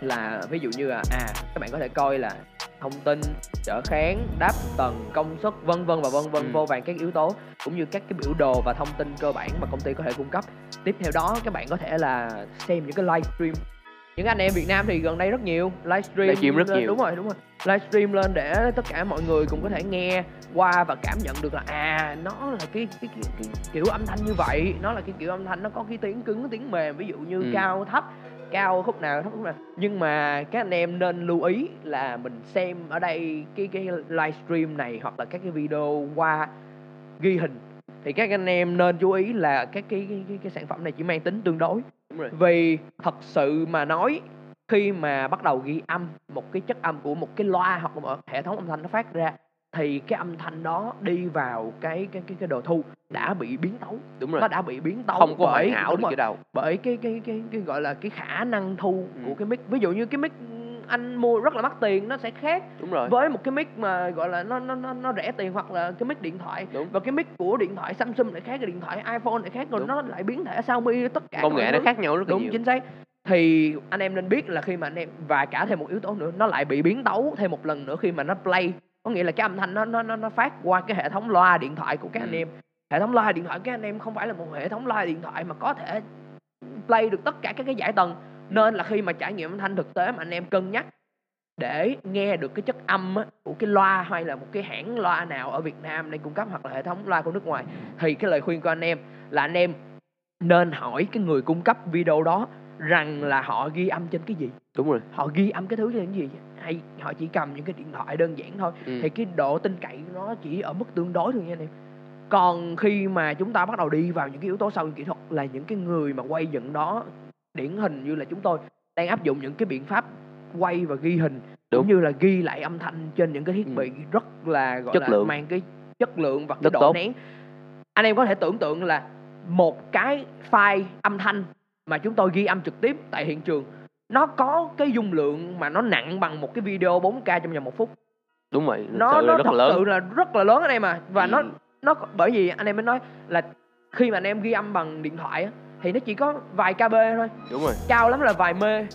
là 0.00 0.40
ví 0.50 0.58
dụ 0.58 0.70
như 0.76 0.86
là 0.86 1.02
à 1.10 1.26
các 1.54 1.60
bạn 1.60 1.70
có 1.72 1.78
thể 1.78 1.88
coi 1.88 2.18
là 2.18 2.34
thông 2.80 2.92
tin 3.04 3.20
trở 3.62 3.80
kháng 3.84 4.26
đáp 4.38 4.52
tầng 4.76 5.10
công 5.12 5.36
suất 5.42 5.54
vân 5.62 5.84
vân 5.84 6.02
và 6.02 6.08
vân 6.12 6.30
vân 6.30 6.42
Ừ. 6.42 6.48
vô 6.52 6.66
vàn 6.66 6.82
các 6.82 6.96
yếu 6.98 7.10
tố 7.10 7.34
cũng 7.64 7.76
như 7.76 7.84
các 7.84 8.02
cái 8.08 8.18
biểu 8.22 8.34
đồ 8.38 8.62
và 8.64 8.72
thông 8.72 8.88
tin 8.98 9.14
cơ 9.20 9.32
bản 9.32 9.50
mà 9.60 9.66
công 9.70 9.80
ty 9.80 9.94
có 9.94 10.04
thể 10.04 10.12
cung 10.16 10.28
cấp 10.28 10.44
tiếp 10.84 10.96
theo 11.00 11.10
đó 11.14 11.36
các 11.44 11.52
bạn 11.52 11.66
có 11.70 11.76
thể 11.76 11.98
là 11.98 12.44
xem 12.68 12.78
những 12.86 12.92
cái 12.92 13.04
livestream 13.04 13.52
những 14.16 14.26
anh 14.26 14.38
em 14.38 14.52
Việt 14.54 14.68
Nam 14.68 14.84
thì 14.88 14.98
gần 14.98 15.18
đây 15.18 15.30
rất 15.30 15.40
nhiều 15.40 15.72
livestream 15.84 16.28
Livestream 16.28 16.56
rất 16.56 16.68
lên- 16.68 16.78
nhiều. 16.78 16.88
đúng 16.88 16.98
rồi 16.98 17.16
đúng 17.16 17.26
rồi 17.26 17.34
livestream 17.64 18.12
lên 18.12 18.34
để 18.34 18.70
tất 18.76 18.84
cả 18.88 19.04
mọi 19.04 19.22
người 19.22 19.46
cũng 19.46 19.62
có 19.62 19.68
thể 19.68 19.82
nghe 19.82 20.22
qua 20.54 20.84
và 20.84 20.94
cảm 21.02 21.18
nhận 21.22 21.36
được 21.42 21.54
là 21.54 21.62
à 21.66 22.16
nó 22.22 22.30
là 22.50 22.58
cái 22.72 22.88
cái, 23.00 23.10
cái, 23.14 23.32
cái 23.38 23.48
kiểu 23.72 23.84
âm 23.84 24.06
thanh 24.06 24.18
như 24.26 24.34
vậy 24.36 24.74
nó 24.82 24.92
là 24.92 25.00
cái 25.00 25.14
kiểu 25.18 25.30
âm 25.30 25.44
thanh 25.44 25.62
nó 25.62 25.68
có 25.74 25.84
cái 25.88 25.98
tiếng 25.98 26.22
cứng 26.22 26.48
tiếng 26.50 26.70
mềm 26.70 26.96
ví 26.96 27.06
dụ 27.06 27.16
như 27.18 27.42
Ừ. 27.42 27.50
cao 27.54 27.84
thấp 27.92 28.04
cao 28.56 28.82
khúc 28.82 29.00
nào 29.00 29.22
thấp 29.22 29.32
khúc 29.32 29.42
nào. 29.44 29.54
Nhưng 29.76 29.98
mà 29.98 30.42
các 30.50 30.60
anh 30.60 30.70
em 30.70 30.98
nên 30.98 31.26
lưu 31.26 31.42
ý 31.42 31.68
là 31.82 32.16
mình 32.16 32.40
xem 32.44 32.76
ở 32.88 32.98
đây 32.98 33.44
cái 33.56 33.66
cái 33.66 33.88
livestream 34.08 34.76
này 34.76 35.00
hoặc 35.02 35.18
là 35.18 35.24
các 35.24 35.40
cái 35.42 35.50
video 35.50 36.08
qua 36.14 36.48
ghi 37.20 37.38
hình. 37.38 37.58
Thì 38.04 38.12
các 38.12 38.30
anh 38.30 38.46
em 38.46 38.76
nên 38.76 38.98
chú 38.98 39.12
ý 39.12 39.32
là 39.32 39.64
các 39.64 39.84
cái 39.88 40.06
cái, 40.08 40.24
cái, 40.28 40.38
cái 40.42 40.50
sản 40.50 40.66
phẩm 40.66 40.84
này 40.84 40.92
chỉ 40.92 41.04
mang 41.04 41.20
tính 41.20 41.42
tương 41.44 41.58
đối. 41.58 41.80
Đúng 42.10 42.18
rồi. 42.20 42.30
Vì 42.38 42.78
thật 43.02 43.14
sự 43.20 43.66
mà 43.66 43.84
nói 43.84 44.20
khi 44.68 44.92
mà 44.92 45.28
bắt 45.28 45.42
đầu 45.42 45.58
ghi 45.58 45.82
âm 45.86 46.08
một 46.28 46.52
cái 46.52 46.60
chất 46.60 46.82
âm 46.82 46.98
của 47.02 47.14
một 47.14 47.36
cái 47.36 47.46
loa 47.46 47.78
hoặc 47.78 47.96
là 47.96 48.00
một 48.00 48.20
hệ 48.26 48.42
thống 48.42 48.56
âm 48.56 48.66
thanh 48.66 48.82
nó 48.82 48.88
phát 48.88 49.12
ra 49.12 49.32
thì 49.76 49.98
cái 49.98 50.16
âm 50.18 50.36
thanh 50.36 50.62
đó 50.62 50.92
đi 51.00 51.26
vào 51.26 51.72
cái 51.80 52.08
cái 52.12 52.22
cái 52.26 52.36
cái 52.40 52.46
đồ 52.48 52.60
thu 52.60 52.82
đã 53.10 53.34
bị 53.34 53.56
biến 53.56 53.72
tấu. 53.80 53.98
Đúng 54.20 54.30
rồi. 54.32 54.40
Nó 54.40 54.48
đã 54.48 54.62
bị 54.62 54.80
biến 54.80 55.02
tấu 55.02 55.18
không 55.18 55.34
có 55.38 55.44
bởi 55.52 55.70
hảo 55.70 55.96
được 55.96 56.02
rồi, 56.02 56.10
cái 56.10 56.16
đâu. 56.16 56.38
bởi 56.52 56.76
cái 56.76 56.96
cái 57.02 57.20
cái 57.26 57.42
cái 57.52 57.60
gọi 57.60 57.80
là 57.80 57.94
cái 57.94 58.10
khả 58.10 58.44
năng 58.44 58.76
thu 58.76 59.04
Ừ. 59.14 59.20
của 59.26 59.34
cái 59.34 59.46
mic. 59.46 59.60
Ví 59.68 59.78
dụ 59.78 59.92
như 59.92 60.06
cái 60.06 60.18
mic 60.18 60.32
anh 60.88 61.14
mua 61.16 61.40
rất 61.40 61.54
là 61.54 61.62
mắc 61.62 61.72
tiền 61.80 62.08
nó 62.08 62.16
sẽ 62.16 62.30
khác 62.30 62.62
đúng 62.80 62.90
rồi. 62.90 63.08
với 63.08 63.28
một 63.28 63.44
cái 63.44 63.52
mic 63.52 63.78
mà 63.78 64.10
gọi 64.10 64.28
là 64.28 64.42
nó 64.42 64.58
nó 64.58 64.74
nó, 64.74 64.92
nó 64.92 65.12
rẻ 65.12 65.32
tiền 65.32 65.52
hoặc 65.52 65.70
là 65.70 65.92
cái 65.98 66.06
mic 66.08 66.22
điện 66.22 66.38
thoại. 66.38 66.66
Đúng. 66.72 66.86
Và 66.92 67.00
cái 67.00 67.12
mic 67.12 67.26
của 67.38 67.56
điện 67.56 67.76
thoại 67.76 67.94
Samsung 67.94 68.32
lại 68.32 68.40
khác 68.40 68.56
cái 68.58 68.66
điện 68.66 68.80
thoại 68.80 68.96
iPhone 68.96 69.38
lại 69.40 69.50
khác 69.50 69.68
rồi 69.70 69.80
Đúng. 69.80 69.88
nó 69.88 70.02
lại 70.02 70.22
biến 70.22 70.44
thể 70.44 70.62
Xiaomi 70.62 71.08
tất 71.08 71.30
cả 71.30 71.38
công 71.42 71.56
nghệ 71.56 71.70
nó 71.72 71.78
khác 71.84 71.98
nhau 71.98 72.16
rất 72.16 72.28
đúng 72.28 72.42
nhiều. 72.42 72.52
chính 72.52 72.64
xác. 72.64 72.82
Thì 73.28 73.74
anh 73.90 74.00
em 74.00 74.14
nên 74.14 74.28
biết 74.28 74.48
là 74.48 74.60
khi 74.60 74.76
mà 74.76 74.86
anh 74.86 74.94
em 74.94 75.08
và 75.28 75.44
cả 75.44 75.66
thêm 75.68 75.78
một 75.78 75.88
yếu 75.90 76.00
tố 76.00 76.14
nữa 76.14 76.32
nó 76.38 76.46
lại 76.46 76.64
bị 76.64 76.82
biến 76.82 77.04
tấu 77.04 77.34
thêm 77.36 77.50
một 77.50 77.66
lần 77.66 77.86
nữa 77.86 77.96
khi 77.96 78.12
mà 78.12 78.22
nó 78.22 78.34
play 78.34 78.72
có 79.06 79.12
nghĩa 79.12 79.22
là 79.24 79.32
cái 79.32 79.44
âm 79.44 79.56
thanh 79.56 79.74
nó 79.74 79.84
nó 79.84 80.02
nó, 80.02 80.16
nó 80.16 80.30
phát 80.30 80.52
qua 80.62 80.80
cái 80.80 80.96
hệ 80.96 81.08
thống 81.08 81.30
loa 81.30 81.58
điện 81.58 81.76
thoại 81.76 81.96
của 81.96 82.08
các 82.12 82.22
anh 82.22 82.32
Ừ. 82.32 82.36
em 82.36 82.48
hệ 82.92 83.00
thống 83.00 83.12
loa 83.14 83.32
điện 83.32 83.44
thoại 83.44 83.60
các 83.64 83.74
anh 83.74 83.82
em 83.82 83.98
không 83.98 84.14
phải 84.14 84.26
là 84.26 84.32
một 84.32 84.46
hệ 84.54 84.68
thống 84.68 84.86
loa 84.86 85.04
điện 85.04 85.22
thoại 85.22 85.44
mà 85.44 85.54
có 85.54 85.74
thể 85.74 86.00
play 86.86 87.10
được 87.10 87.24
tất 87.24 87.42
cả 87.42 87.52
các 87.56 87.66
cái 87.66 87.74
giải 87.74 87.92
tầng 87.92 88.14
nên 88.50 88.74
là 88.74 88.84
khi 88.84 89.02
mà 89.02 89.12
trải 89.12 89.32
nghiệm 89.32 89.50
âm 89.50 89.58
thanh 89.58 89.76
thực 89.76 89.94
tế 89.94 90.12
mà 90.12 90.18
anh 90.18 90.30
em 90.30 90.44
cân 90.44 90.70
nhắc 90.70 90.86
để 91.60 91.96
nghe 92.04 92.36
được 92.36 92.54
cái 92.54 92.62
chất 92.62 92.76
âm 92.86 93.16
á, 93.16 93.24
của 93.42 93.54
cái 93.58 93.68
loa 93.68 94.02
hay 94.02 94.24
là 94.24 94.36
một 94.36 94.46
cái 94.52 94.62
hãng 94.62 94.98
loa 94.98 95.24
nào 95.24 95.50
ở 95.50 95.60
Việt 95.60 95.74
Nam 95.82 96.10
đang 96.10 96.20
cung 96.20 96.34
cấp 96.34 96.48
hoặc 96.50 96.66
là 96.66 96.72
hệ 96.72 96.82
thống 96.82 96.98
loa 97.08 97.22
của 97.22 97.32
nước 97.32 97.46
ngoài 97.46 97.64
thì 97.98 98.14
cái 98.14 98.30
lời 98.30 98.40
khuyên 98.40 98.60
của 98.60 98.68
anh 98.68 98.80
em 98.84 98.98
là 99.30 99.42
anh 99.42 99.54
em 99.54 99.72
nên 100.40 100.72
hỏi 100.72 101.06
cái 101.12 101.22
người 101.22 101.42
cung 101.42 101.62
cấp 101.62 101.76
video 101.92 102.22
đó 102.22 102.46
rằng 102.78 103.22
là 103.22 103.42
họ 103.42 103.68
ghi 103.74 103.88
âm 103.88 104.02
trên 104.10 104.20
cái 104.26 104.34
gì 104.36 104.50
đúng 104.76 104.90
rồi 104.90 105.00
họ 105.12 105.28
ghi 105.34 105.50
âm 105.50 105.66
cái 105.66 105.76
thứ 105.76 105.92
trên 105.92 106.06
cái 106.06 106.14
gì 106.14 106.28
hay 106.60 106.80
họ 107.00 107.12
chỉ 107.12 107.26
cầm 107.26 107.54
những 107.54 107.64
cái 107.64 107.74
điện 107.78 107.86
thoại 107.92 108.16
đơn 108.16 108.38
giản 108.38 108.50
thôi 108.58 108.72
ừ. 108.86 108.98
thì 109.02 109.08
cái 109.08 109.26
độ 109.36 109.58
tin 109.58 109.76
cậy 109.80 109.98
nó 110.14 110.34
chỉ 110.34 110.60
ở 110.60 110.72
mức 110.72 110.84
tương 110.94 111.12
đối 111.12 111.32
thôi 111.32 111.42
nha 111.46 111.52
anh 111.52 111.58
em 111.60 111.68
còn 112.28 112.76
khi 112.76 113.08
mà 113.08 113.34
chúng 113.34 113.52
ta 113.52 113.66
bắt 113.66 113.78
đầu 113.78 113.88
đi 113.88 114.10
vào 114.10 114.28
những 114.28 114.40
cái 114.40 114.46
yếu 114.48 114.56
tố 114.56 114.70
sau 114.70 114.88
kỹ 114.96 115.04
thuật 115.04 115.18
là 115.30 115.44
những 115.44 115.64
cái 115.64 115.78
người 115.78 116.12
mà 116.12 116.22
quay 116.28 116.46
dựng 116.46 116.72
đó 116.72 117.04
điển 117.54 117.76
hình 117.76 118.04
như 118.04 118.14
là 118.14 118.24
chúng 118.24 118.40
tôi 118.40 118.58
đang 118.96 119.08
áp 119.08 119.22
dụng 119.22 119.38
những 119.40 119.54
cái 119.54 119.66
biện 119.66 119.84
pháp 119.84 120.04
quay 120.58 120.86
và 120.86 120.94
ghi 120.94 121.16
hình 121.16 121.40
Đúng. 121.70 121.80
cũng 121.82 121.88
như 121.88 122.00
là 122.00 122.10
ghi 122.20 122.42
lại 122.42 122.60
âm 122.62 122.78
thanh 122.78 122.94
trên 123.16 123.32
những 123.32 123.44
cái 123.44 123.54
thiết 123.54 123.66
Ừ. 123.66 123.72
bị 123.76 123.90
rất 124.12 124.24
là 124.48 124.78
gọi 124.78 124.92
Chất 124.94 125.02
là 125.02 125.08
lượng. 125.08 125.26
mang 125.26 125.46
cái 125.46 125.62
chất 125.98 126.18
lượng 126.18 126.46
và 126.46 126.54
cái 126.54 126.62
Rất 126.62 126.72
độ 126.72 126.80
tốt. 126.80 126.92
nén 126.94 127.12
anh 127.94 128.04
em 128.06 128.16
có 128.16 128.26
thể 128.26 128.34
tưởng 128.34 128.58
tượng 128.58 128.84
là 128.84 129.02
một 129.48 129.92
cái 129.92 130.24
file 130.50 130.82
âm 131.02 131.18
thanh 131.18 131.44
mà 131.86 131.98
chúng 131.98 132.14
tôi 132.14 132.30
ghi 132.32 132.44
âm 132.44 132.62
trực 132.62 132.80
tiếp 132.80 132.96
tại 133.10 133.24
hiện 133.24 133.40
trường 133.40 133.64
nó 134.08 134.26
có 134.26 134.68
cái 134.76 134.92
dung 134.92 135.12
lượng 135.12 135.58
mà 135.58 135.68
nó 135.68 135.80
nặng 135.82 136.20
bằng 136.20 136.40
một 136.40 136.54
cái 136.54 136.62
video 136.62 137.00
4K 137.00 137.40
trong 137.40 137.52
vòng 137.52 137.64
một 137.64 137.76
phút. 137.76 137.90
Đúng 138.52 138.66
rồi 138.66 138.86
nó 138.92 139.20
nó 139.22 139.36
rất 139.36 139.42
thật 139.44 139.52
là 139.54 139.64
lớn. 139.64 139.72
sự 139.78 139.84
là 139.84 139.98
rất 139.98 140.36
là 140.36 140.44
lớn 140.44 140.62
anh 140.62 140.70
em 140.70 140.84
à 140.84 141.00
và 141.12 141.22
Ừ. 141.24 141.28
nó 141.28 141.42
nó 141.82 141.94
bởi 142.16 142.30
vì 142.30 142.48
anh 142.48 142.66
em 142.66 142.76
mới 142.76 142.82
nói 142.82 143.00
là 143.28 143.42
khi 143.92 144.10
mà 144.10 144.16
anh 144.18 144.24
em 144.24 144.40
ghi 144.40 144.52
âm 144.52 144.72
bằng 144.72 145.02
điện 145.02 145.16
thoại 145.16 145.44
á 145.44 145.50
thì 145.82 145.92
nó 145.92 146.00
chỉ 146.00 146.14
có 146.14 146.34
vài 146.52 146.74
kb 146.74 146.92
thôi. 147.16 147.28
Đúng 147.50 147.62
rồi. 147.62 147.72
Cao 147.88 148.10
lắm 148.10 148.20
là 148.20 148.32
vài 148.32 148.54
mê 148.54 148.86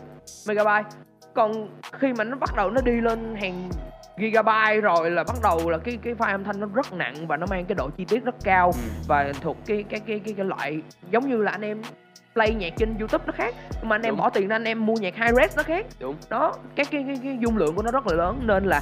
megabyte. 0.48 0.90
Còn 1.34 1.70
khi 1.92 2.14
mà 2.14 2.24
nó 2.24 2.38
bắt 2.38 2.50
đầu 2.58 2.70
nó 2.72 2.82
đi 2.86 3.02
lên 3.02 3.36
hàng 3.36 3.70
gigabyte 4.18 4.82
rồi 4.82 5.12
là 5.12 5.24
bắt 5.24 5.36
đầu 5.44 5.70
là 5.70 5.78
cái 5.78 5.98
cái 6.04 6.14
file 6.14 6.32
âm 6.32 6.44
thanh 6.44 6.60
nó 6.60 6.68
rất 6.74 6.94
nặng 6.94 7.28
và 7.28 7.38
nó 7.38 7.46
mang 7.50 7.66
cái 7.66 7.76
độ 7.76 7.90
chi 7.90 8.06
tiết 8.06 8.24
rất 8.26 8.36
cao 8.44 8.66
ừ. 8.66 8.80
và 9.08 9.32
thuộc 9.42 9.58
cái 9.66 9.84
cái 9.90 10.00
cái 10.00 10.20
cái, 10.26 10.34
cái 10.34 10.46
loại 10.46 10.82
giống 11.12 11.30
như 11.30 11.38
là 11.38 11.52
anh 11.52 11.62
em 11.62 11.82
play 12.34 12.54
nhạc 12.54 12.74
trên 12.78 12.98
youtube 12.98 13.24
nó 13.28 13.34
khác. 13.36 13.56
Mà 13.84 13.96
anh 13.96 14.02
em 14.02 14.12
Đúng. 14.12 14.20
bỏ 14.20 14.30
tiền 14.30 14.48
ra 14.48 14.56
anh 14.56 14.64
em 14.64 14.86
mua 14.86 14.96
nhạc 14.96 15.16
high 15.16 15.36
res 15.42 15.58
nó 15.58 15.64
khác. 15.64 15.86
Đúng. 16.00 16.16
Đó 16.30 16.54
cái 16.76 16.86
cái 16.92 17.04
cái, 17.08 17.20
cái 17.24 17.38
dung 17.40 17.58
lượng 17.58 17.76
của 17.76 17.84
nó 17.84 17.92
rất 17.92 18.08
là 18.08 18.16
lớn 18.16 18.40
nên 18.46 18.66
là 18.66 18.82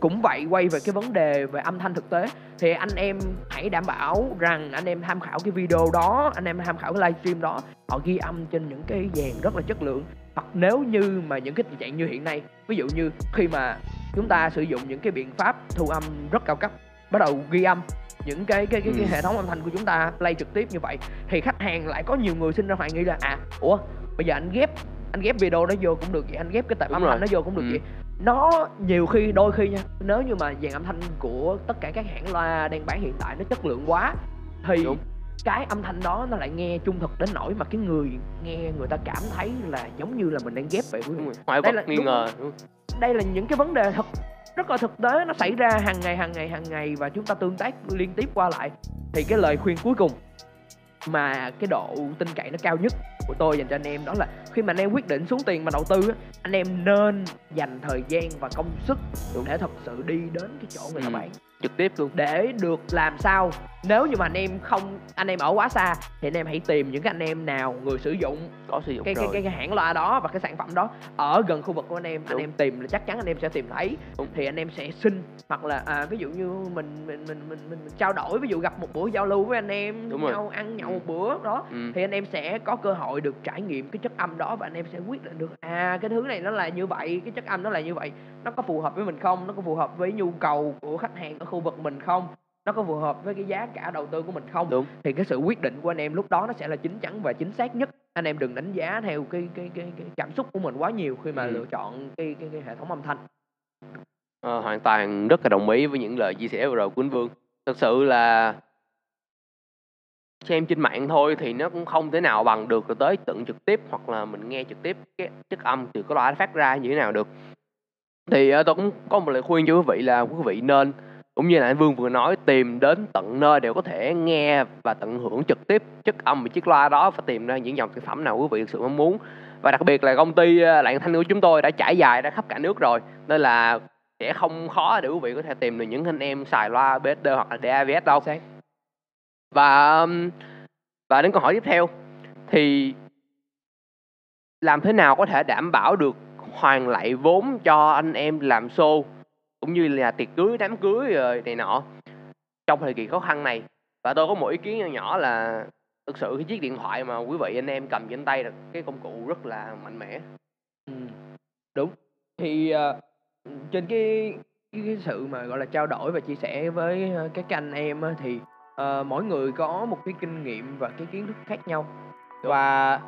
cũng 0.00 0.22
vậy 0.22 0.46
quay 0.50 0.68
về 0.68 0.78
cái 0.84 0.92
vấn 0.92 1.12
đề 1.12 1.46
về 1.46 1.60
âm 1.60 1.78
thanh 1.78 1.94
thực 1.94 2.10
tế. 2.10 2.26
Thì 2.58 2.72
anh 2.72 2.88
em 2.96 3.18
hãy 3.50 3.70
đảm 3.70 3.84
bảo 3.86 4.36
rằng 4.38 4.72
anh 4.72 4.84
em 4.84 5.02
tham 5.02 5.20
khảo 5.20 5.38
cái 5.44 5.50
video 5.50 5.86
đó 5.92 6.32
anh 6.34 6.44
em 6.44 6.58
tham 6.64 6.78
khảo 6.78 6.92
cái 6.92 7.02
livestream 7.10 7.40
đó. 7.40 7.60
Họ 7.88 8.00
ghi 8.04 8.16
âm 8.16 8.46
trên 8.46 8.68
những 8.68 8.82
cái 8.86 9.10
dàn 9.14 9.32
rất 9.42 9.56
là 9.56 9.62
chất 9.66 9.82
lượng. 9.82 10.04
Hoặc 10.34 10.46
nếu 10.54 10.78
như 10.78 11.22
mà 11.26 11.38
những 11.38 11.54
cái 11.54 11.64
tình 11.64 11.78
trạng 11.78 11.96
như 11.96 12.06
hiện 12.06 12.24
nay 12.24 12.42
ví 12.66 12.76
dụ 12.76 12.86
như 12.94 13.10
khi 13.32 13.48
mà 13.48 13.78
chúng 14.16 14.28
ta 14.28 14.50
sử 14.50 14.62
dụng 14.62 14.80
những 14.88 14.98
cái 14.98 15.12
biện 15.12 15.30
pháp 15.36 15.56
thu 15.68 15.86
âm 15.86 16.02
rất 16.30 16.44
cao 16.44 16.56
cấp 16.56 16.72
bắt 17.10 17.18
đầu 17.18 17.40
ghi 17.50 17.62
âm 17.62 17.82
những 18.26 18.44
cái 18.44 18.66
cái 18.66 18.80
cái, 18.80 18.92
cái 18.96 19.04
Ừ. 19.04 19.10
hệ 19.10 19.22
thống 19.22 19.36
âm 19.36 19.46
thanh 19.46 19.60
của 19.60 19.70
chúng 19.72 19.84
ta 19.84 20.12
play 20.18 20.34
trực 20.34 20.54
tiếp 20.54 20.68
như 20.70 20.78
vậy 20.80 20.98
thì 21.28 21.40
khách 21.40 21.60
hàng 21.60 21.86
lại 21.86 22.02
có 22.06 22.14
nhiều 22.14 22.34
người 22.34 22.52
sinh 22.52 22.66
ra 22.66 22.74
hoài 22.74 22.90
nghi 22.92 23.04
là 23.04 23.18
à 23.20 23.38
ủa 23.60 23.78
bây 24.16 24.26
giờ 24.26 24.34
anh 24.34 24.50
ghép 24.52 24.70
anh 25.12 25.20
ghép 25.20 25.36
video 25.40 25.66
nó 25.66 25.74
vô 25.80 25.94
cũng 25.94 26.12
được 26.12 26.24
vậy 26.28 26.36
anh 26.36 26.48
ghép 26.50 26.68
cái 26.68 26.76
tệp 26.80 26.90
âm 26.90 27.02
thanh 27.02 27.20
nó 27.20 27.26
vô 27.30 27.42
cũng 27.42 27.54
được 27.56 27.62
Ừ. 27.62 27.68
vậy 27.70 27.80
nó 28.24 28.68
nhiều 28.86 29.06
khi 29.06 29.32
đôi 29.32 29.52
khi 29.52 29.68
nha 29.68 29.78
nếu 30.00 30.22
như 30.22 30.34
mà 30.34 30.52
dàn 30.62 30.72
âm 30.72 30.84
thanh 30.84 31.00
của 31.18 31.58
tất 31.66 31.76
cả 31.80 31.90
các 31.94 32.04
hãng 32.14 32.32
loa 32.32 32.68
đang 32.68 32.86
bán 32.86 33.00
hiện 33.00 33.12
tại 33.20 33.36
nó 33.38 33.44
chất 33.50 33.66
lượng 33.66 33.82
quá 33.86 34.14
thì 34.66 34.84
Đúng. 34.84 34.96
cái 35.44 35.66
âm 35.68 35.82
thanh 35.82 36.00
đó 36.04 36.26
nó 36.30 36.36
lại 36.36 36.48
nghe 36.50 36.78
trung 36.84 37.00
thực 37.00 37.10
đến 37.18 37.28
nỗi 37.34 37.54
mà 37.54 37.64
cái 37.64 37.80
người 37.80 38.08
nghe 38.44 38.56
người 38.78 38.88
ta 38.88 38.96
cảm 39.04 39.22
thấy 39.36 39.52
là 39.68 39.88
giống 39.96 40.16
như 40.16 40.30
là 40.30 40.38
mình 40.44 40.54
đang 40.54 40.66
ghép 40.70 40.84
vậy 40.92 41.02
quý 41.08 41.14
vị 41.14 41.24
Đây 41.46 41.60
vật 41.72 41.88
nghi 41.88 41.96
ngờ 41.96 42.26
đây 43.00 43.14
là 43.14 43.22
những 43.34 43.46
cái 43.46 43.56
vấn 43.56 43.74
đề 43.74 43.92
thật 43.92 44.06
rất 44.56 44.70
là 44.70 44.76
thực 44.76 44.98
tế, 45.02 45.24
nó 45.26 45.34
xảy 45.34 45.52
ra 45.52 45.68
hàng 45.84 46.00
ngày 46.00 46.16
hàng 46.16 46.32
ngày 46.32 46.48
hàng 46.48 46.64
ngày 46.70 46.94
và 46.98 47.08
chúng 47.08 47.24
ta 47.24 47.34
tương 47.34 47.56
tác 47.56 47.74
liên 47.92 48.12
tiếp 48.16 48.30
qua 48.34 48.50
lại. 48.58 48.70
Thì 49.12 49.24
cái 49.28 49.38
lời 49.38 49.56
khuyên 49.56 49.76
cuối 49.82 49.94
cùng 49.94 50.12
mà 51.06 51.50
cái 51.60 51.66
độ 51.70 51.94
tin 52.18 52.28
cậy 52.34 52.50
nó 52.50 52.58
cao 52.62 52.76
nhất 52.76 52.92
của 53.28 53.34
tôi 53.38 53.58
dành 53.58 53.66
cho 53.68 53.76
anh 53.76 53.82
em 53.82 54.04
đó 54.04 54.14
là 54.18 54.26
khi 54.54 54.62
mà 54.62 54.70
anh 54.70 54.76
em 54.80 54.92
quyết 54.92 55.08
định 55.08 55.26
xuống 55.26 55.40
tiền 55.46 55.64
mà 55.64 55.70
đầu 55.72 55.84
tư 55.88 56.08
á 56.08 56.14
anh 56.42 56.52
em 56.52 56.66
nên 56.84 57.24
dành 57.54 57.78
thời 57.82 58.02
gian 58.08 58.22
và 58.40 58.48
công 58.56 58.66
sức 58.86 58.98
để 59.46 59.58
thật 59.58 59.70
sự 59.86 60.02
đi 60.06 60.20
đến 60.32 60.50
cái 60.60 60.66
chỗ 60.68 60.80
người 60.92 61.02
ta 61.02 61.08
Ừ. 61.08 61.12
bán 61.12 61.28
trực 61.62 61.76
tiếp 61.76 61.92
luôn 61.96 62.10
để 62.14 62.52
được 62.60 62.80
làm 62.92 63.16
sao 63.18 63.50
nếu 63.84 64.06
như 64.06 64.16
mà 64.18 64.26
anh 64.26 64.32
em 64.34 64.50
không 64.62 64.98
anh 65.14 65.26
em 65.26 65.38
ở 65.38 65.50
quá 65.54 65.68
xa 65.68 65.94
thì 66.20 66.28
anh 66.28 66.36
em 66.36 66.46
hãy 66.46 66.60
tìm 66.66 66.90
những 66.90 67.02
cái 67.02 67.10
anh 67.10 67.18
em 67.22 67.46
nào 67.46 67.74
người 67.84 67.98
sử 67.98 68.12
dụng 68.12 68.36
có 68.68 68.80
sử 68.86 68.92
dụng 68.92 69.04
cái, 69.04 69.14
cái 69.14 69.24
rồi 69.24 69.32
cái 69.32 69.42
cái 69.42 69.52
hãng 69.52 69.72
loa 69.74 69.92
đó 69.92 70.20
và 70.20 70.28
cái 70.28 70.40
sản 70.40 70.56
phẩm 70.56 70.74
đó 70.74 70.88
ở 71.16 71.42
gần 71.48 71.62
khu 71.62 71.72
vực 71.72 71.84
của 71.88 71.96
anh 71.96 72.02
em 72.06 72.22
anh 72.26 72.30
Đúng. 72.30 72.40
em 72.40 72.52
tìm 72.52 72.80
là 72.80 72.86
chắc 72.86 73.06
chắn 73.06 73.16
anh 73.18 73.26
em 73.26 73.36
sẽ 73.42 73.48
tìm 73.48 73.66
thấy 73.74 73.96
Đúng. 74.18 74.26
thì 74.34 74.46
anh 74.46 74.56
em 74.56 74.70
sẽ 74.76 74.90
xin 74.90 75.22
hoặc 75.48 75.64
là 75.64 75.82
à, 75.86 76.06
ví 76.10 76.16
dụ 76.16 76.28
như 76.28 76.48
mình 76.74 77.06
mình 77.06 77.24
mình 77.28 77.38
mình, 77.48 77.58
mình, 77.70 77.70
mình 77.70 77.78
trao 77.98 78.12
đổi 78.12 78.38
ví 78.38 78.48
dụ 78.48 78.58
gặp 78.58 78.78
một 78.80 78.88
buổi 78.92 79.12
giao 79.12 79.26
lưu 79.26 79.44
với 79.44 79.58
anh 79.58 79.68
em 79.68 80.10
Đúng 80.10 80.22
rồi. 80.22 80.32
nhau 80.32 80.50
ăn 80.54 80.76
nhậu 80.76 80.88
Ừ. 80.90 80.92
một 80.94 81.06
bữa 81.06 81.44
đó 81.44 81.64
ừ. 81.70 81.76
thì 81.94 82.04
anh 82.04 82.10
em 82.10 82.24
sẽ 82.32 82.58
có 82.58 82.76
cơ 82.76 82.92
hội 82.92 83.20
được 83.20 83.34
trải 83.44 83.60
nghiệm 83.62 83.88
cái 83.88 83.98
chất 84.02 84.12
âm 84.16 84.38
đó 84.38 84.43
và 84.58 84.66
anh 84.66 84.74
em 84.74 84.86
sẽ 84.92 84.98
quyết 84.98 85.24
định 85.24 85.38
được 85.38 85.50
à 85.60 85.98
cái 86.02 86.08
thứ 86.08 86.24
này 86.28 86.40
nó 86.40 86.50
là 86.50 86.68
như 86.68 86.86
vậy 86.86 87.20
cái 87.24 87.30
chất 87.30 87.46
âm 87.46 87.62
nó 87.62 87.70
là 87.70 87.80
như 87.80 87.94
vậy 87.94 88.12
nó 88.44 88.50
có 88.50 88.62
phù 88.62 88.80
hợp 88.80 88.96
với 88.96 89.04
mình 89.04 89.18
không? 89.18 89.46
Nó 89.46 89.52
có 89.52 89.62
phù 89.62 89.74
hợp 89.74 89.98
với 89.98 90.12
nhu 90.12 90.30
cầu 90.30 90.74
của 90.80 90.96
khách 90.96 91.16
hàng 91.16 91.38
ở 91.38 91.46
khu 91.46 91.60
vực 91.60 91.78
mình 91.78 92.00
không? 92.00 92.28
Nó 92.66 92.72
có 92.72 92.82
phù 92.82 92.94
hợp 92.94 93.24
với 93.24 93.34
cái 93.34 93.44
giá 93.44 93.66
cả 93.66 93.90
đầu 93.94 94.06
tư 94.06 94.22
của 94.22 94.32
mình 94.32 94.44
không? 94.52 94.70
Đúng. 94.70 94.86
Thì 95.04 95.12
cái 95.12 95.24
sự 95.24 95.36
quyết 95.36 95.60
định 95.62 95.80
của 95.82 95.90
anh 95.90 96.00
em 96.00 96.14
lúc 96.14 96.30
đó 96.30 96.46
nó 96.46 96.52
sẽ 96.52 96.68
là 96.68 96.76
chính 96.76 96.98
chắn 96.98 97.20
và 97.22 97.32
chính 97.32 97.52
xác 97.52 97.76
nhất. 97.76 97.90
Anh 98.12 98.24
em 98.24 98.38
đừng 98.38 98.54
đánh 98.54 98.72
giá 98.72 99.00
theo 99.00 99.24
cái 99.24 99.48
cái 99.54 99.70
cái, 99.74 99.92
cái 99.96 100.06
cảm 100.16 100.32
xúc 100.32 100.46
của 100.52 100.58
mình 100.58 100.74
quá 100.78 100.90
nhiều 100.90 101.18
khi 101.24 101.32
mà 101.32 101.44
Ừ. 101.44 101.50
lựa 101.50 101.64
chọn 101.70 102.10
cái, 102.16 102.36
cái 102.40 102.48
cái 102.52 102.62
hệ 102.66 102.74
thống 102.74 102.88
âm 102.90 103.02
thanh. 103.02 103.16
Ờ, 104.40 104.60
hoàn 104.60 104.80
toàn 104.80 105.28
rất 105.28 105.40
là 105.42 105.48
đồng 105.48 105.70
ý 105.70 105.86
với 105.86 105.98
những 105.98 106.18
lời 106.18 106.34
chia 106.34 106.48
sẻ 106.48 106.68
vừa 106.68 106.74
rồi 106.74 106.90
của 106.90 107.02
anh 107.02 107.10
Vương. 107.10 107.28
Thực 107.66 107.76
sự 107.76 108.04
là 108.04 108.54
xem 110.44 110.66
trên 110.66 110.80
mạng 110.80 111.08
thôi 111.08 111.36
thì 111.38 111.52
nó 111.52 111.68
cũng 111.68 111.84
không 111.84 112.10
thể 112.10 112.20
nào 112.20 112.44
bằng 112.44 112.68
được 112.68 112.88
rồi 112.88 112.96
tới 112.98 113.16
tận 113.26 113.44
trực 113.44 113.64
tiếp 113.64 113.80
hoặc 113.90 114.08
là 114.08 114.24
mình 114.24 114.48
nghe 114.48 114.64
trực 114.64 114.82
tiếp 114.82 114.96
cái 115.18 115.28
chất 115.50 115.64
âm 115.64 115.86
từ 115.92 116.02
cái 116.02 116.14
loa 116.14 116.34
phát 116.34 116.54
ra 116.54 116.76
như 116.76 116.90
thế 116.90 116.96
nào 116.96 117.12
được. 117.12 117.28
Thì 118.30 118.50
ờ, 118.50 118.62
tôi 118.62 118.74
cũng 118.74 118.90
có 119.08 119.18
một 119.18 119.30
lời 119.30 119.42
khuyên 119.42 119.66
cho 119.66 119.76
quý 119.76 119.82
vị 119.86 120.02
là 120.02 120.20
quý 120.20 120.36
vị 120.44 120.60
nên, 120.60 120.92
cũng 121.34 121.48
như 121.48 121.58
là 121.58 121.66
anh 121.66 121.76
Vương 121.76 121.94
vừa 121.94 122.08
nói, 122.08 122.36
tìm 122.36 122.80
đến 122.80 123.06
tận 123.12 123.40
nơi 123.40 123.60
đều 123.60 123.74
có 123.74 123.82
thể 123.82 124.14
nghe 124.14 124.64
và 124.82 124.94
tận 124.94 125.18
hưởng 125.18 125.44
trực 125.44 125.66
tiếp 125.66 125.82
chất 126.04 126.24
âm 126.24 126.42
của 126.42 126.48
chiếc 126.48 126.68
loa 126.68 126.88
đó 126.88 127.10
và 127.10 127.22
tìm 127.26 127.46
ra 127.46 127.56
những 127.56 127.76
dòng 127.76 127.90
sản 127.94 128.04
phẩm 128.06 128.24
nào 128.24 128.38
quý 128.38 128.48
vị 128.50 128.60
thực 128.60 128.70
sự 128.70 128.80
mong 128.82 128.96
muốn. 128.96 129.18
Và 129.62 129.70
đặc 129.70 129.80
biệt 129.84 130.04
là 130.04 130.14
công 130.14 130.32
ty 130.32 130.60
ờ, 130.60 130.82
Lạng 130.82 131.00
Thanh 131.00 131.14
của 131.14 131.22
chúng 131.22 131.40
tôi 131.40 131.62
đã 131.62 131.70
trải 131.70 131.96
dài 131.96 132.22
ra 132.22 132.30
khắp 132.30 132.44
cả 132.48 132.58
nước 132.58 132.80
rồi, 132.80 133.00
nên 133.28 133.40
là 133.40 133.78
sẽ 134.20 134.32
không 134.32 134.68
khó 134.68 135.00
để 135.00 135.08
quý 135.08 135.18
vị 135.22 135.34
có 135.34 135.42
thể 135.42 135.54
tìm 135.54 135.78
được 135.78 135.84
những 135.84 136.04
anh 136.04 136.18
em 136.18 136.44
xài 136.44 136.70
loa 136.70 136.98
BSD 136.98 137.28
hoặc 137.28 137.46
là 137.50 137.58
DAVS 137.62 138.04
đâu. 138.04 138.20
Sáng 138.20 138.40
và 139.54 140.00
um, 140.00 140.30
và 141.08 141.22
đến 141.22 141.32
câu 141.32 141.42
hỏi 141.42 141.54
tiếp 141.54 141.62
theo 141.64 141.88
thì 142.46 142.94
làm 144.60 144.80
thế 144.80 144.92
nào 144.92 145.16
có 145.16 145.26
thể 145.26 145.42
đảm 145.42 145.72
bảo 145.72 145.96
được 145.96 146.16
hoàn 146.52 146.88
lại 146.88 147.14
vốn 147.14 147.58
cho 147.64 147.90
anh 147.90 148.12
em 148.12 148.40
làm 148.40 148.68
show 148.68 149.04
cũng 149.60 149.72
như 149.72 149.88
là 149.88 150.10
tiệc 150.10 150.28
cưới 150.36 150.58
đám 150.58 150.76
cưới 150.76 151.12
rồi 151.12 151.42
này 151.44 151.56
nọ 151.56 151.82
trong 152.66 152.80
thời 152.80 152.94
kỳ 152.94 153.06
khó 153.06 153.20
khăn 153.20 153.42
này 153.42 153.62
và 154.04 154.14
tôi 154.14 154.26
có 154.26 154.34
một 154.34 154.48
ý 154.48 154.56
kiến 154.56 154.78
nhỏ 154.78 154.86
nhỏ 154.86 155.16
là 155.16 155.64
thực 156.06 156.18
sự 156.18 156.34
cái 156.36 156.44
chiếc 156.44 156.60
điện 156.60 156.76
thoại 156.76 157.04
mà 157.04 157.18
quý 157.18 157.36
vị 157.40 157.58
anh 157.58 157.66
em 157.66 157.88
cầm 157.88 158.08
trên 158.08 158.24
tay 158.24 158.44
là 158.44 158.50
cái 158.72 158.82
công 158.82 158.98
cụ 159.02 159.24
rất 159.26 159.46
là 159.46 159.76
mạnh 159.84 159.98
mẽ 159.98 160.20
ừ. 160.86 160.92
đúng 161.74 161.90
thì 162.36 162.74
uh, 162.74 163.04
trên 163.70 163.86
cái, 163.86 164.34
cái 164.72 164.96
sự 165.00 165.26
mà 165.26 165.42
gọi 165.42 165.58
là 165.58 165.64
trao 165.64 165.86
đổi 165.86 166.12
và 166.12 166.20
chia 166.20 166.34
sẻ 166.34 166.70
với 166.70 167.10
ờ, 167.14 167.28
các 167.34 167.44
anh 167.48 167.72
em 167.72 168.00
á, 168.02 168.14
thì 168.22 168.38
ờ, 168.74 169.04
mỗi 169.06 169.24
người 169.24 169.52
có 169.52 169.84
một 169.84 169.98
cái 170.04 170.14
kinh 170.20 170.44
nghiệm 170.44 170.78
và 170.78 170.88
cái 170.88 171.06
kiến 171.12 171.26
thức 171.26 171.36
khác 171.46 171.68
nhau. 171.68 171.86
Và 172.42 173.00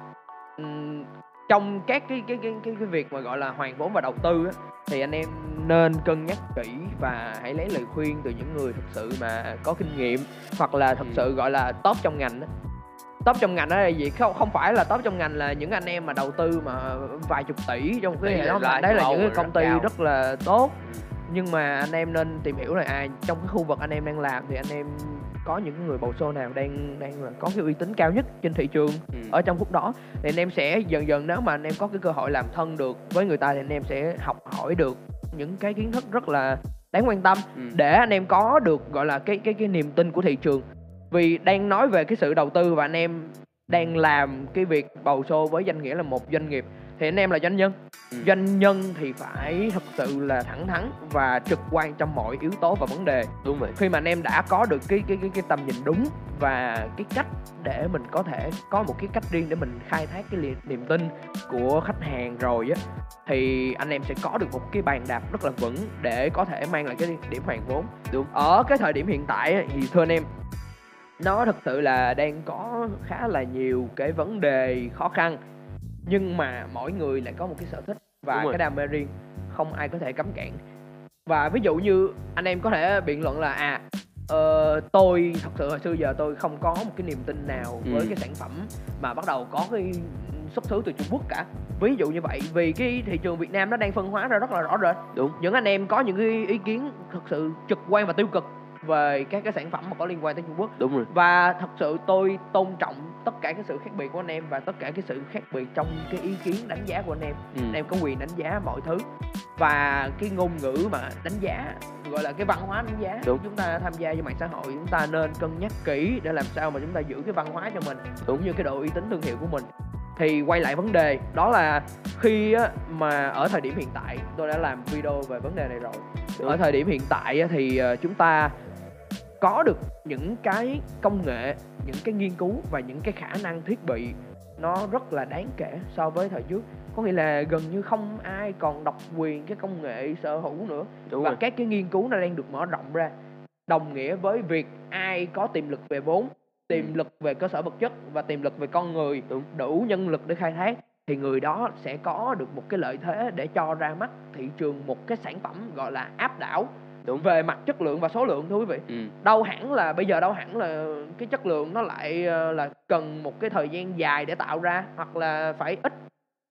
ừm, 0.56 1.04
trong 1.49 1.80
các 1.87 2.02
cái 2.08 2.23
cái 2.28 2.38
cái 2.42 2.54
cái 2.64 2.75
cái 2.78 2.87
việc 2.88 3.12
mà 3.12 3.20
gọi 3.20 3.38
là 3.38 3.50
hoàn 3.50 3.76
vốn 3.76 3.92
và 3.92 4.00
đầu 4.00 4.14
tư 4.23 4.46
á, 4.46 4.52
thì 4.87 5.00
anh 5.00 5.11
em 5.11 5.26
nên 5.66 5.92
cân 6.04 6.26
nhắc 6.26 6.38
kỹ 6.56 6.70
và 7.00 7.35
hãy 7.42 7.54
lấy 7.54 7.68
lời 7.70 7.85
khuyên 7.94 8.20
từ 8.25 8.30
những 8.30 8.56
người 8.56 8.73
thực 8.73 8.85
sự 8.90 9.12
mà 9.20 9.56
có 9.62 9.75
kinh 9.75 9.96
nghiệm 9.96 10.20
hoặc 10.58 10.75
là 10.75 10.94
thật 10.94 11.06
sự 11.12 11.35
gọi 11.35 11.50
là 11.50 11.73
top 11.73 11.96
trong 12.02 12.18
ngành 12.18 12.40
á. 12.40 12.46
Top 13.25 13.37
trong 13.40 13.54
ngành 13.54 13.68
đó 13.68 13.76
là 13.76 13.87
gì? 13.87 14.11
Không 14.11 14.35
không 14.35 14.50
phải 14.50 14.73
là 14.73 14.85
top 14.85 15.00
trong 15.04 15.18
ngành 15.18 15.32
là 15.37 15.52
những 15.52 15.70
anh 15.70 15.85
em 15.85 16.06
mà 16.06 16.12
đầu 16.12 16.30
tư 16.30 16.61
mà 16.64 16.94
vài 17.28 17.44
chục 17.44 17.56
tỷ 17.68 18.00
trong 18.00 18.16
cái 18.23 18.37
là 18.37 18.58
ngành 18.58 18.82
đấy 18.82 18.94
là 18.94 19.11
những 19.11 19.20
cái 19.20 19.30
công 19.30 19.50
ty 19.50 19.62
cao. 19.62 19.80
rất 19.82 20.00
là 20.00 20.37
tốt. 20.44 20.70
Nhưng 21.32 21.50
mà 21.52 21.80
anh 21.80 21.92
em 21.92 22.12
nên 22.12 22.40
tìm 22.42 22.56
hiểu 22.56 22.75
là 22.75 22.85
à 22.87 23.06
trong 23.23 23.38
cái 23.38 23.49
khu 23.49 23.64
vực 23.64 23.78
anh 23.80 23.90
em 23.90 24.04
đang 24.04 24.20
làm 24.20 24.44
thì 24.49 24.56
anh 24.56 24.70
em 24.70 24.87
có 25.47 25.59
những 25.59 25.87
người 25.87 25.99
bầu 25.99 26.12
show 26.19 26.33
nào 26.33 26.50
đang 26.55 26.97
đang 26.99 27.23
là 27.25 27.31
có 27.38 27.49
cái 27.57 27.65
uy 27.65 27.75
tín 27.75 27.95
cao 27.95 28.11
nhất 28.12 28.26
trên 28.43 28.55
thị 28.55 28.67
trường 28.67 28.91
Ừ. 29.12 29.19
ở 29.33 29.43
trong 29.43 29.59
khúc 29.59 29.73
đó 29.73 29.93
thì 30.23 30.29
anh 30.29 30.37
em 30.37 30.50
sẽ 30.50 30.79
dần 30.88 31.09
dần 31.09 31.26
nếu 31.26 31.41
mà 31.41 31.53
anh 31.53 31.62
em 31.62 31.73
có 31.79 31.87
cái 31.87 31.99
cơ 31.99 32.11
hội 32.11 32.31
làm 32.31 32.45
thân 32.55 32.76
được 32.76 32.97
với 33.15 33.26
người 33.26 33.37
ta 33.37 33.53
thì 33.53 33.61
anh 33.61 33.69
em 33.69 33.83
sẽ 33.85 34.17
học 34.21 34.37
hỏi 34.53 34.75
được 34.75 34.97
những 35.37 35.57
cái 35.61 35.75
kiến 35.75 35.93
thức 35.93 36.05
rất 36.12 36.29
là 36.29 36.59
đáng 36.93 37.09
quan 37.09 37.23
tâm 37.23 37.38
Ừ. 37.57 37.62
để 37.75 37.93
anh 37.93 38.11
em 38.11 38.26
có 38.26 38.61
được 38.61 38.93
gọi 38.93 39.07
là 39.07 39.19
cái 39.19 39.38
cái 39.38 39.55
cái 39.55 39.69
niềm 39.69 39.91
tin 39.91 40.11
của 40.12 40.23
thị 40.23 40.37
trường 40.37 40.62
vì 41.11 41.38
đang 41.38 41.69
nói 41.69 41.88
về 41.88 42.05
cái 42.05 42.17
sự 42.17 42.35
đầu 42.35 42.50
tư 42.50 42.75
và 42.75 42.85
anh 42.85 42.93
em 42.97 43.29
đang 43.69 43.97
làm 43.97 44.47
cái 44.55 44.65
việc 44.65 44.87
bầu 45.05 45.23
show 45.29 45.47
với 45.47 45.65
danh 45.65 45.83
nghĩa 45.83 45.95
là 45.95 46.03
một 46.03 46.23
doanh 46.33 46.49
nghiệp 46.49 46.65
thì 46.99 47.09
anh 47.09 47.17
em 47.17 47.31
là 47.31 47.38
doanh 47.38 47.57
nhân. 47.57 47.73
Ừ. 48.11 48.17
doanh 48.26 48.59
nhân 48.59 48.83
thì 48.99 49.12
phải 49.12 49.71
thật 49.75 49.83
sự 49.97 50.26
là 50.26 50.43
thẳng 50.43 50.67
thắn 50.67 50.91
và 51.12 51.41
trực 51.45 51.59
quan 51.71 51.95
trong 51.95 52.15
mọi 52.15 52.37
yếu 52.41 52.50
tố 52.61 52.75
và 52.75 52.87
vấn 52.87 53.05
đề. 53.05 53.25
Đúng 53.45 53.59
vậy. 53.59 53.71
Khi 53.76 53.88
mà 53.88 53.99
anh 53.99 54.05
em 54.05 54.23
đã 54.23 54.43
có 54.49 54.67
được 54.67 54.83
cái 54.88 55.03
cái 55.09 55.19
cái 55.21 55.31
cái 55.35 55.45
tầm 55.49 55.67
nhìn 55.67 55.76
đúng 55.85 56.07
và 56.41 56.88
cái 56.97 57.07
cách 57.15 57.26
để 57.62 57.88
mình 57.93 58.03
có 58.11 58.23
thể 58.23 58.50
có 58.71 58.83
một 58.83 58.95
cái 58.99 59.09
cách 59.12 59.25
riêng 59.31 59.47
để 59.49 59.57
mình 59.57 59.79
khai 59.88 60.07
thác 60.07 60.25
cái 60.31 60.41
niềm 60.65 60.85
tin 60.88 61.09
của 61.50 61.81
khách 61.81 62.03
hàng 62.03 62.37
rồi 62.38 62.71
á 62.75 62.83
thì 63.26 63.73
anh 63.75 63.91
em 63.91 64.03
sẽ 64.05 64.15
có 64.23 64.38
được 64.38 64.47
một 64.53 64.73
cái 64.73 64.83
bàn 64.83 65.05
đạp 65.09 65.33
rất 65.33 65.45
là 65.45 65.50
vững 65.50 65.76
để 66.03 66.31
có 66.31 66.45
thể 66.45 66.67
mang 66.73 66.87
lại 66.87 66.97
cái 66.99 67.17
điểm 67.31 67.43
hoàn 67.47 67.61
vốn. 67.69 67.85
Đúng. 68.12 68.26
ở 68.33 68.62
cái 68.69 68.79
thời 68.79 68.93
điểm 68.93 69.07
hiện 69.07 69.25
tại 69.29 69.67
thì 69.75 69.88
thưa 69.93 70.03
anh 70.03 70.12
em 70.12 70.23
nó 71.25 71.45
thực 71.45 71.57
sự 71.65 71.81
là 71.81 72.15
đang 72.15 72.43
có 72.45 72.88
khá 73.07 73.29
là 73.29 73.43
nhiều 73.43 73.88
cái 73.97 74.12
vấn 74.12 74.41
đề 74.41 74.88
khó 74.95 75.09
khăn 75.09 75.37
nhưng 76.07 76.37
mà 76.37 76.67
mỗi 76.75 76.93
người 76.93 77.21
lại 77.21 77.35
có 77.37 77.47
một 77.47 77.55
cái 77.59 77.67
sở 77.73 77.81
thích 77.87 77.97
và 78.27 78.45
cái 78.51 78.59
đam 78.59 78.75
mê 78.75 78.87
riêng 78.87 79.09
không 79.57 79.73
ai 79.73 79.89
có 79.89 79.99
thể 79.99 80.13
cấm 80.13 80.27
cản. 80.35 80.53
Và 81.27 81.49
ví 81.49 81.61
dụ 81.63 81.75
như 81.75 82.09
anh 82.35 82.45
em 82.45 82.61
có 82.61 82.71
thể 82.71 83.01
biện 83.01 83.23
luận 83.23 83.41
là 83.41 83.53
à 83.53 83.81
ờ, 84.29 84.81
tôi 84.93 85.35
thật 85.43 85.51
sự 85.59 85.69
hồi 85.71 85.79
xưa 85.79 85.93
giờ 85.93 86.15
tôi 86.19 86.35
không 86.35 86.59
có 86.61 86.75
một 86.85 86.91
cái 86.97 87.07
niềm 87.07 87.19
tin 87.27 87.47
nào 87.47 87.81
Ừ. 87.85 87.91
với 87.93 88.07
cái 88.07 88.17
sản 88.17 88.35
phẩm 88.35 88.51
mà 89.03 89.15
bắt 89.15 89.25
đầu 89.27 89.47
có 89.51 89.67
cái 89.71 89.93
xuất 90.55 90.65
xứ 90.65 90.83
từ 90.85 90.93
Trung 90.93 91.07
Quốc 91.11 91.23
cả. 91.29 91.45
Ví 91.81 91.97
dụ 91.99 92.09
như 92.11 92.21
vậy 92.21 92.41
vì 92.55 92.73
cái 92.73 93.03
thị 93.07 93.19
trường 93.19 93.37
Việt 93.39 93.53
Nam 93.53 93.71
nó 93.71 93.77
đang 93.77 93.93
phân 93.93 94.11
hóa 94.11 94.29
ra 94.29 94.39
rất 94.39 94.53
là 94.53 94.63
rõ 94.63 94.79
rệt. 94.83 94.97
Đúng. 95.15 95.31
Những 95.41 95.55
anh 95.55 95.65
em 95.65 95.87
có 95.87 96.01
những 96.01 96.17
cái 96.17 96.47
ý 96.49 96.59
kiến 96.59 96.91
thật 97.13 97.21
sự 97.31 97.51
trực 97.69 97.79
quan 97.89 98.07
và 98.07 98.13
tiêu 98.13 98.27
cực 98.27 98.45
về 98.87 99.25
các 99.31 99.45
cái 99.45 99.52
sản 99.52 99.71
phẩm 99.71 99.85
mà 99.90 99.97
có 99.99 100.07
liên 100.07 100.25
quan 100.25 100.37
tới 100.37 100.43
Trung 100.43 100.61
Quốc 100.61 100.71
đúng 100.78 100.97
rồi 100.97 101.05
và 101.14 101.52
thật 101.61 101.69
sự 101.81 101.97
tôi 102.07 102.38
tôn 102.52 102.66
trọng 102.78 102.95
tất 103.25 103.33
cả 103.40 103.52
cái 103.52 103.64
sự 103.69 103.78
khác 103.85 103.90
biệt 103.97 104.09
của 104.12 104.21
anh 104.21 104.26
em 104.26 104.45
và 104.50 104.61
tất 104.61 104.73
cả 104.78 104.90
cái 104.90 105.05
sự 105.09 105.23
khác 105.33 105.43
biệt 105.52 105.66
trong 105.75 105.87
cái 106.11 106.21
ý 106.21 106.35
kiến 106.45 106.55
đánh 106.69 106.83
giá 106.87 107.02
của 107.07 107.12
anh 107.12 107.21
em 107.21 107.35
ừ. 107.55 107.61
anh 107.62 107.73
em 107.73 107.85
có 107.88 107.97
quyền 108.02 108.19
đánh 108.19 108.28
giá 108.37 108.61
mọi 108.64 108.81
thứ 108.81 108.99
và 109.59 110.09
cái 110.19 110.31
ngôn 110.31 110.50
ngữ 110.57 110.88
mà 110.93 111.11
đánh 111.25 111.40
giá 111.40 111.75
gọi 112.11 112.23
là 112.23 112.33
cái 112.33 112.47
văn 112.47 112.59
hóa 112.66 112.83
đánh 112.83 113.00
giá 113.00 113.21
Đúng. 113.26 113.38
chúng 113.45 113.57
ta 113.57 113.78
tham 113.78 113.93
gia 113.99 114.12
với 114.12 114.23
mạng 114.23 114.37
xã 114.40 114.47
hội 114.47 114.64
chúng 114.64 114.87
ta 114.87 115.07
nên 115.11 115.31
cân 115.40 115.50
nhắc 115.59 115.73
kỹ 115.85 116.21
để 116.23 116.33
làm 116.33 116.45
sao 116.45 116.71
mà 116.71 116.81
chúng 116.81 116.93
ta 116.93 117.00
giữ 117.00 117.23
cái 117.25 117.33
văn 117.33 117.47
hóa 117.52 117.71
cho 117.75 117.81
mình 117.87 117.99
Đúng. 118.05 118.26
cũng 118.26 118.45
như 118.47 118.52
cái 118.52 118.64
độ 118.64 118.78
uy 118.78 118.88
tín 118.88 119.05
thương 119.11 119.23
hiệu 119.23 119.37
của 119.40 119.47
mình 119.47 119.64
thì 120.19 120.43
quay 120.43 120.61
lại 120.61 120.76
vấn 120.76 120.93
đề 120.93 121.19
đó 121.35 121.50
là 121.50 121.83
khi 122.21 122.52
á, 122.52 122.69
mà 122.90 123.28
ở 123.28 123.49
thời 123.49 123.61
điểm 123.61 123.75
hiện 123.76 123.88
tại 123.95 124.19
tôi 124.37 124.49
đã 124.49 124.59
làm 124.59 124.85
video 124.85 125.23
về 125.28 125.38
vấn 125.38 125.55
đề 125.57 125.69
này 125.69 125.78
rồi 125.78 125.93
Đúng. 126.38 126.49
ở 126.49 126.57
thời 126.57 126.73
điểm 126.73 126.87
hiện 126.87 127.00
tại 127.09 127.40
á, 127.40 127.49
thì 127.50 127.76
ờ, 127.76 127.97
chúng 127.97 128.14
ta 128.14 128.50
có 129.40 129.62
được 129.62 129.78
những 130.05 130.37
cái 130.43 130.81
công 131.00 131.26
nghệ 131.26 131.55
những 131.87 131.97
cái 132.05 132.14
nghiên 132.14 132.31
cứu 132.31 132.55
và 132.71 132.81
những 132.81 133.00
cái 133.02 133.12
khả 133.12 133.33
năng 133.43 133.62
thiết 133.62 133.85
bị 133.87 134.09
nó 134.61 134.87
rất 134.93 135.12
là 135.12 135.25
đáng 135.25 135.49
kể 135.57 135.78
so 135.97 136.11
với 136.11 136.28
thời 136.28 136.43
trước 136.43 136.62
có 136.97 137.02
nghĩa 137.02 137.12
là 137.12 137.43
gần 137.43 137.62
như 137.73 137.83
không 137.83 138.19
ai 138.23 138.52
còn 138.59 138.85
độc 138.85 138.97
quyền 139.16 139.47
cái 139.47 139.57
công 139.61 139.83
nghệ 139.83 140.14
sở 140.23 140.38
hữu 140.38 140.66
nữa 140.69 140.85
đúng 141.11 141.23
và 141.23 141.31
rồi 141.31 141.37
các 141.40 141.55
cái 141.57 141.66
nghiên 141.66 141.88
cứu 141.88 142.09
nó 142.09 142.21
đang 142.21 142.37
được 142.37 142.50
mở 142.52 142.66
rộng 142.66 142.93
ra 142.93 143.11
đồng 143.66 143.95
nghĩa 143.95 144.14
với 144.14 144.43
việc 144.43 144.66
ai 144.90 145.26
có 145.26 145.47
tiềm 145.47 145.69
lực 145.69 145.81
về 145.88 146.00
vốn 146.00 146.28
tiềm 146.69 146.85
Ừ. 146.87 146.90
lực 146.95 147.09
về 147.21 147.35
cơ 147.35 147.49
sở 147.49 147.62
vật 147.62 147.75
chất 147.78 147.93
và 148.12 148.23
tiềm 148.23 148.43
lực 148.43 148.59
về 148.59 148.66
con 148.66 148.93
người 148.93 149.23
Đúng. 149.28 149.43
đủ 149.57 149.85
nhân 149.88 150.09
lực 150.09 150.26
để 150.26 150.35
khai 150.35 150.52
thác 150.52 150.78
thì 151.07 151.16
người 151.16 151.40
đó 151.40 151.71
sẽ 151.76 151.97
có 151.97 152.35
được 152.38 152.49
một 152.55 152.62
cái 152.69 152.78
lợi 152.78 152.99
thế 153.02 153.31
để 153.35 153.47
cho 153.47 153.75
ra 153.75 153.95
mắt 153.95 154.11
thị 154.35 154.49
trường 154.57 154.87
một 154.87 155.07
cái 155.07 155.16
sản 155.16 155.38
phẩm 155.43 155.71
gọi 155.75 155.93
là 155.93 156.11
áp 156.16 156.38
đảo 156.38 156.69
Đúng. 157.07 157.21
về 157.23 157.43
mặt 157.43 157.59
chất 157.67 157.83
lượng 157.83 158.01
và 158.01 158.09
số 158.09 158.25
lượng 158.25 158.47
thưa 158.49 158.57
quý 158.57 158.65
vị. 158.65 158.79
Ừ. 158.89 158.95
đâu 159.25 159.43
hẳn 159.43 159.73
là 159.73 159.93
bây 159.93 160.07
giờ 160.07 160.21
đâu 160.21 160.33
hẳn 160.33 160.57
là 160.57 160.85
cái 161.19 161.29
chất 161.29 161.47
lượng 161.47 161.75
nó 161.75 161.83
lại 161.83 162.27
ờ, 162.27 162.53
là 162.53 162.71
cần 162.89 163.23
một 163.23 163.41
cái 163.41 163.51
thời 163.51 163.69
gian 163.69 163.99
dài 163.99 164.27
để 164.27 164.35
tạo 164.35 164.61
ra 164.61 164.85
hoặc 164.97 165.17
là 165.17 165.53
phải 165.53 165.77
ít 165.83 165.93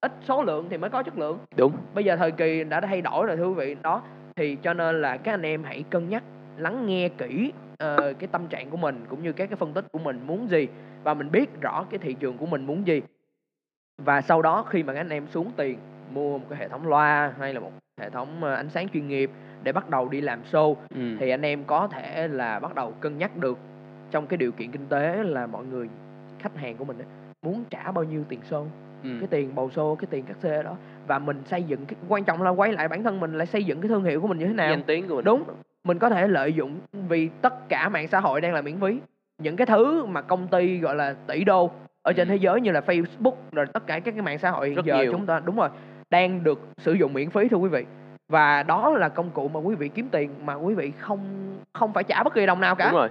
ít 0.02 0.12
số 0.22 0.44
lượng 0.44 0.68
thì 0.70 0.78
mới 0.78 0.90
có 0.90 1.04
chất 1.04 1.18
lượng. 1.18 1.40
Đúng. 1.58 1.72
Bây 1.94 2.04
giờ 2.04 2.16
thời 2.16 2.32
kỳ 2.32 2.64
đã 2.64 2.82
thay 2.82 3.02
đổi 3.02 3.26
rồi 3.26 3.38
thưa 3.38 3.48
quý 3.48 3.54
vị. 3.54 3.76
Đó 3.82 4.02
thì 4.36 4.56
cho 4.56 4.74
nên 4.74 5.02
là 5.02 5.18
các 5.18 5.34
anh 5.34 5.42
em 5.42 5.64
hãy 5.64 5.84
cân 5.90 6.10
nhắc 6.10 6.24
lắng 6.58 6.86
nghe 6.86 7.10
kỹ 7.10 7.52
ờ, 7.78 8.14
cái 8.20 8.28
tâm 8.32 8.48
trạng 8.48 8.70
của 8.70 8.78
mình 8.78 9.06
cũng 9.10 9.24
như 9.24 9.34
các 9.34 9.50
cái 9.50 9.56
phân 9.56 9.74
tích 9.74 9.86
của 9.92 10.00
mình 10.00 10.20
muốn 10.28 10.50
gì 10.50 10.68
và 11.04 11.14
mình 11.14 11.32
biết 11.32 11.62
rõ 11.62 11.86
cái 11.90 11.98
thị 11.98 12.14
trường 12.14 12.38
của 12.38 12.46
mình 12.46 12.66
muốn 12.66 12.88
gì. 12.88 13.02
Và 13.98 14.22
sau 14.22 14.42
đó 14.42 14.66
khi 14.70 14.84
mà 14.84 14.94
các 14.94 15.00
anh 15.00 15.10
em 15.10 15.28
xuống 15.28 15.52
tiền 15.58 15.78
mua 16.14 16.38
một 16.38 16.46
cái 16.50 16.60
hệ 16.60 16.68
thống 16.68 16.88
loa 16.88 17.34
hay 17.40 17.54
là 17.54 17.60
một 17.60 17.72
hệ 18.02 18.10
thống 18.10 18.44
ờ, 18.44 18.54
ánh 18.54 18.70
sáng 18.70 18.90
chuyên 18.90 19.08
nghiệp 19.08 19.32
để 19.66 19.72
bắt 19.72 19.90
đầu 19.90 20.10
đi 20.10 20.22
làm 20.22 20.40
show 20.52 20.76
ừ. 20.96 21.16
thì 21.20 21.30
anh 21.30 21.42
em 21.42 21.64
có 21.64 21.88
thể 21.88 22.28
là 22.28 22.60
bắt 22.60 22.76
đầu 22.76 22.92
cân 22.92 23.18
nhắc 23.18 23.38
được 23.38 23.58
trong 24.12 24.28
cái 24.28 24.38
điều 24.38 24.52
kiện 24.52 24.72
kinh 24.72 24.86
tế 24.90 25.24
là 25.24 25.48
mọi 25.48 25.66
người 25.66 25.90
khách 26.40 26.58
hàng 26.58 26.78
của 26.78 26.86
mình 26.86 26.98
ấy, 26.98 27.06
muốn 27.42 27.64
trả 27.70 27.92
bao 27.92 28.04
nhiêu 28.04 28.24
tiền 28.30 28.40
show 28.50 28.66
ừ. 29.04 29.10
cái 29.20 29.28
tiền 29.32 29.56
bầu 29.56 29.70
show 29.76 29.96
cái 29.96 30.08
tiền 30.12 30.24
cắt 30.26 30.38
xê 30.42 30.64
đó 30.64 30.76
và 31.08 31.20
mình 31.20 31.42
xây 31.46 31.64
dựng 31.64 31.86
cái 31.86 31.96
quan 32.08 32.24
trọng 32.24 32.42
là 32.42 32.50
quay 32.50 32.74
lại 32.74 32.88
bản 32.88 33.04
thân 33.04 33.20
mình 33.20 33.38
lại 33.38 33.48
xây 33.48 33.64
dựng 33.64 33.82
cái 33.82 33.90
thương 33.90 34.04
hiệu 34.04 34.22
của 34.22 34.28
mình 34.28 34.38
như 34.40 34.46
thế 34.48 34.54
nào 34.54 34.70
danh 34.70 34.84
tiếng 34.84 35.08
của 35.08 35.16
mình 35.16 35.26
đúng 35.26 35.44
mình 35.84 36.00
có 36.00 36.10
thể 36.10 36.28
lợi 36.28 36.54
dụng 36.54 36.80
vì 37.10 37.30
tất 37.42 37.70
cả 37.70 37.90
mạng 37.90 38.08
xã 38.08 38.20
hội 38.20 38.42
đang 38.42 38.54
là 38.54 38.62
miễn 38.62 38.80
phí 38.82 39.00
những 39.38 39.56
cái 39.56 39.68
thứ 39.68 40.06
mà 40.06 40.22
công 40.22 40.48
ty 40.48 40.78
gọi 40.78 40.96
là 40.96 41.16
tỷ 41.28 41.44
đô 41.44 41.72
ở 42.02 42.14
trên 42.14 42.28
Ừ. 42.28 42.32
thế 42.32 42.36
giới 42.36 42.62
như 42.62 42.72
là 42.72 42.80
Facebook 42.80 43.34
rồi 43.52 43.66
tất 43.74 43.88
cả 43.88 44.00
các 44.00 44.12
cái 44.12 44.22
mạng 44.22 44.40
xã 44.40 44.50
hội 44.52 44.68
hiện 44.68 44.76
Rất 44.76 44.86
giờ 44.86 44.98
nhiều. 44.98 45.12
chúng 45.12 45.26
ta 45.26 45.42
đúng 45.46 45.56
rồi 45.56 45.70
đang 46.10 46.44
được 46.44 46.62
sử 46.78 46.94
dụng 46.94 47.14
miễn 47.14 47.30
phí 47.30 47.48
thưa 47.48 47.58
quý 47.58 47.70
vị 47.70 47.86
và 48.30 48.64
đó 48.64 48.90
là 48.90 49.10
công 49.10 49.30
cụ 49.30 49.48
mà 49.48 49.60
quý 49.60 49.76
vị 49.76 49.90
kiếm 49.90 50.08
tiền 50.12 50.30
mà 50.46 50.54
quý 50.54 50.74
vị 50.74 50.92
không 51.00 51.20
không 51.74 51.94
phải 51.94 52.04
trả 52.04 52.24
bất 52.24 52.34
kỳ 52.34 52.46
đồng 52.46 52.60
nào 52.62 52.76
cả. 52.76 52.86
Đúng 52.86 53.00
rồi. 53.00 53.10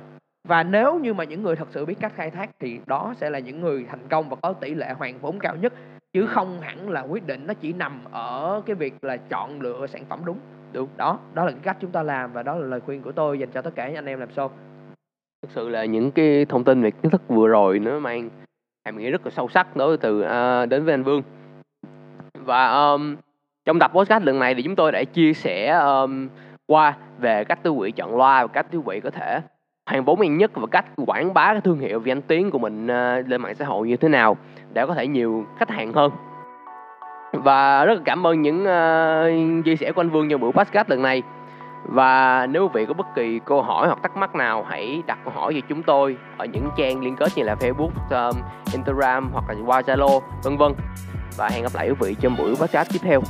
Và 0.48 0.62
nếu 0.62 0.98
như 0.98 1.14
mà 1.14 1.24
những 1.24 1.42
người 1.42 1.56
thật 1.56 1.68
sự 1.70 1.84
biết 1.84 1.94
cách 2.00 2.12
khai 2.14 2.30
thác 2.30 2.50
thì 2.60 2.80
đó 2.86 3.14
sẽ 3.16 3.30
là 3.30 3.38
những 3.38 3.60
người 3.60 3.86
thành 3.90 4.08
công 4.08 4.28
và 4.28 4.36
có 4.42 4.52
tỷ 4.52 4.74
lệ 4.74 4.92
hoàn 4.98 5.18
vốn 5.18 5.38
cao 5.38 5.56
nhất. 5.56 5.72
Chứ 6.12 6.20
Ừ. 6.20 6.26
không 6.26 6.60
hẳn 6.60 6.90
là 6.90 7.00
quyết 7.00 7.26
định 7.26 7.46
nó 7.46 7.54
chỉ 7.54 7.72
nằm 7.72 8.00
ở 8.12 8.62
cái 8.66 8.76
việc 8.76 8.94
là 9.04 9.16
chọn 9.16 9.60
lựa 9.60 9.86
sản 9.86 10.04
phẩm 10.08 10.20
đúng. 10.24 10.38
Đúng. 10.72 10.88
đó 10.96 11.18
đó 11.34 11.44
là 11.44 11.50
cái 11.50 11.60
cách 11.62 11.76
chúng 11.80 11.90
ta 11.90 12.02
làm 12.02 12.32
và 12.32 12.42
đó 12.42 12.54
là 12.54 12.66
lời 12.66 12.80
khuyên 12.80 13.02
của 13.02 13.12
tôi 13.12 13.38
dành 13.38 13.48
cho 13.54 13.62
tất 13.62 13.74
cả 13.74 13.86
những 13.86 13.96
anh 13.96 14.06
em 14.06 14.20
làm 14.20 14.28
show. 14.36 14.48
Thực 15.42 15.50
sự 15.50 15.68
là 15.68 15.84
những 15.84 16.10
cái 16.10 16.44
thông 16.48 16.64
tin 16.64 16.82
về 16.82 16.90
kiến 16.90 17.10
thức 17.10 17.22
vừa 17.28 17.48
rồi 17.48 17.78
nó 17.78 17.98
mang 17.98 18.30
hàm 18.84 18.98
nghĩa 18.98 19.10
rất 19.10 19.24
là 19.26 19.30
sâu 19.30 19.48
sắc 19.48 19.76
đối 19.76 19.96
từ 19.96 20.20
à, 20.20 20.66
đến 20.66 20.84
với 20.84 20.94
anh 20.94 21.02
Vương. 21.02 21.22
Và 22.34 22.70
um, 22.92 23.16
trong 23.64 23.78
tập 23.78 23.90
podcast 23.94 24.24
lần 24.24 24.38
này 24.38 24.54
thì 24.54 24.62
chúng 24.62 24.76
tôi 24.76 24.92
đã 24.92 25.04
chia 25.04 25.32
sẻ 25.32 25.68
um, 25.68 26.28
qua 26.66 26.96
về 27.18 27.44
cách 27.44 27.62
tiêu 27.62 27.74
quỷ 27.74 27.90
chọn 27.90 28.16
loa 28.16 28.42
và 28.42 28.48
cách 28.48 28.66
tiêu 28.70 28.82
quỷ 28.84 29.00
có 29.00 29.10
thể 29.10 29.40
hoàn 29.86 30.04
vốn 30.04 30.20
nhanh 30.20 30.38
nhất 30.38 30.50
và 30.54 30.66
cách 30.66 30.84
quảng 31.06 31.34
bá 31.34 31.52
cái 31.52 31.60
thương 31.60 31.78
hiệu 31.78 31.98
và 31.98 32.04
danh 32.06 32.22
tiếng 32.22 32.50
của 32.50 32.58
mình 32.58 32.84
uh, 32.84 33.28
lên 33.28 33.40
mạng 33.40 33.54
xã 33.54 33.64
hội 33.64 33.88
như 33.88 33.96
thế 33.96 34.08
nào 34.08 34.36
để 34.72 34.86
có 34.86 34.94
thể 34.94 35.06
nhiều 35.06 35.46
khách 35.58 35.70
hàng 35.70 35.92
hơn 35.92 36.10
và 37.32 37.84
rất 37.84 37.94
là 37.94 38.00
cảm 38.04 38.26
ơn 38.26 38.42
những 38.42 38.60
uh, 38.62 39.64
chia 39.64 39.76
sẻ 39.76 39.92
của 39.92 40.00
anh 40.00 40.10
Vương 40.10 40.28
trong 40.28 40.40
buổi 40.40 40.52
podcast 40.52 40.90
lần 40.90 41.02
này 41.02 41.22
và 41.84 42.46
nếu 42.46 42.62
quý 42.62 42.70
vị 42.74 42.86
có 42.86 42.94
bất 42.94 43.06
kỳ 43.14 43.40
câu 43.44 43.62
hỏi 43.62 43.86
hoặc 43.86 43.98
thắc 44.02 44.16
mắc 44.16 44.34
nào 44.34 44.66
hãy 44.68 45.02
đặt 45.06 45.18
câu 45.24 45.32
hỏi 45.34 45.54
về 45.54 45.60
chúng 45.68 45.82
tôi 45.82 46.16
ở 46.36 46.44
những 46.44 46.68
trang 46.76 47.00
liên 47.00 47.16
kết 47.16 47.28
như 47.36 47.42
là 47.42 47.54
Facebook, 47.54 47.90
um, 48.10 48.36
Instagram 48.72 49.30
hoặc 49.32 49.44
là 49.48 49.54
qua 49.66 49.80
Zalo 49.80 50.20
vân 50.42 50.56
vân. 50.56 50.72
Và 51.36 51.48
hẹn 51.48 51.62
gặp 51.62 51.72
lại 51.74 51.88
quý 51.88 51.94
vị 52.00 52.16
trong 52.20 52.36
buổi 52.38 52.54
podcast 52.56 52.92
tiếp 52.92 52.98
theo 53.02 53.20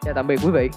chào 0.00 0.14
tạm 0.14 0.26
biệt 0.26 0.36
quý 0.44 0.50
vị. 0.50 0.70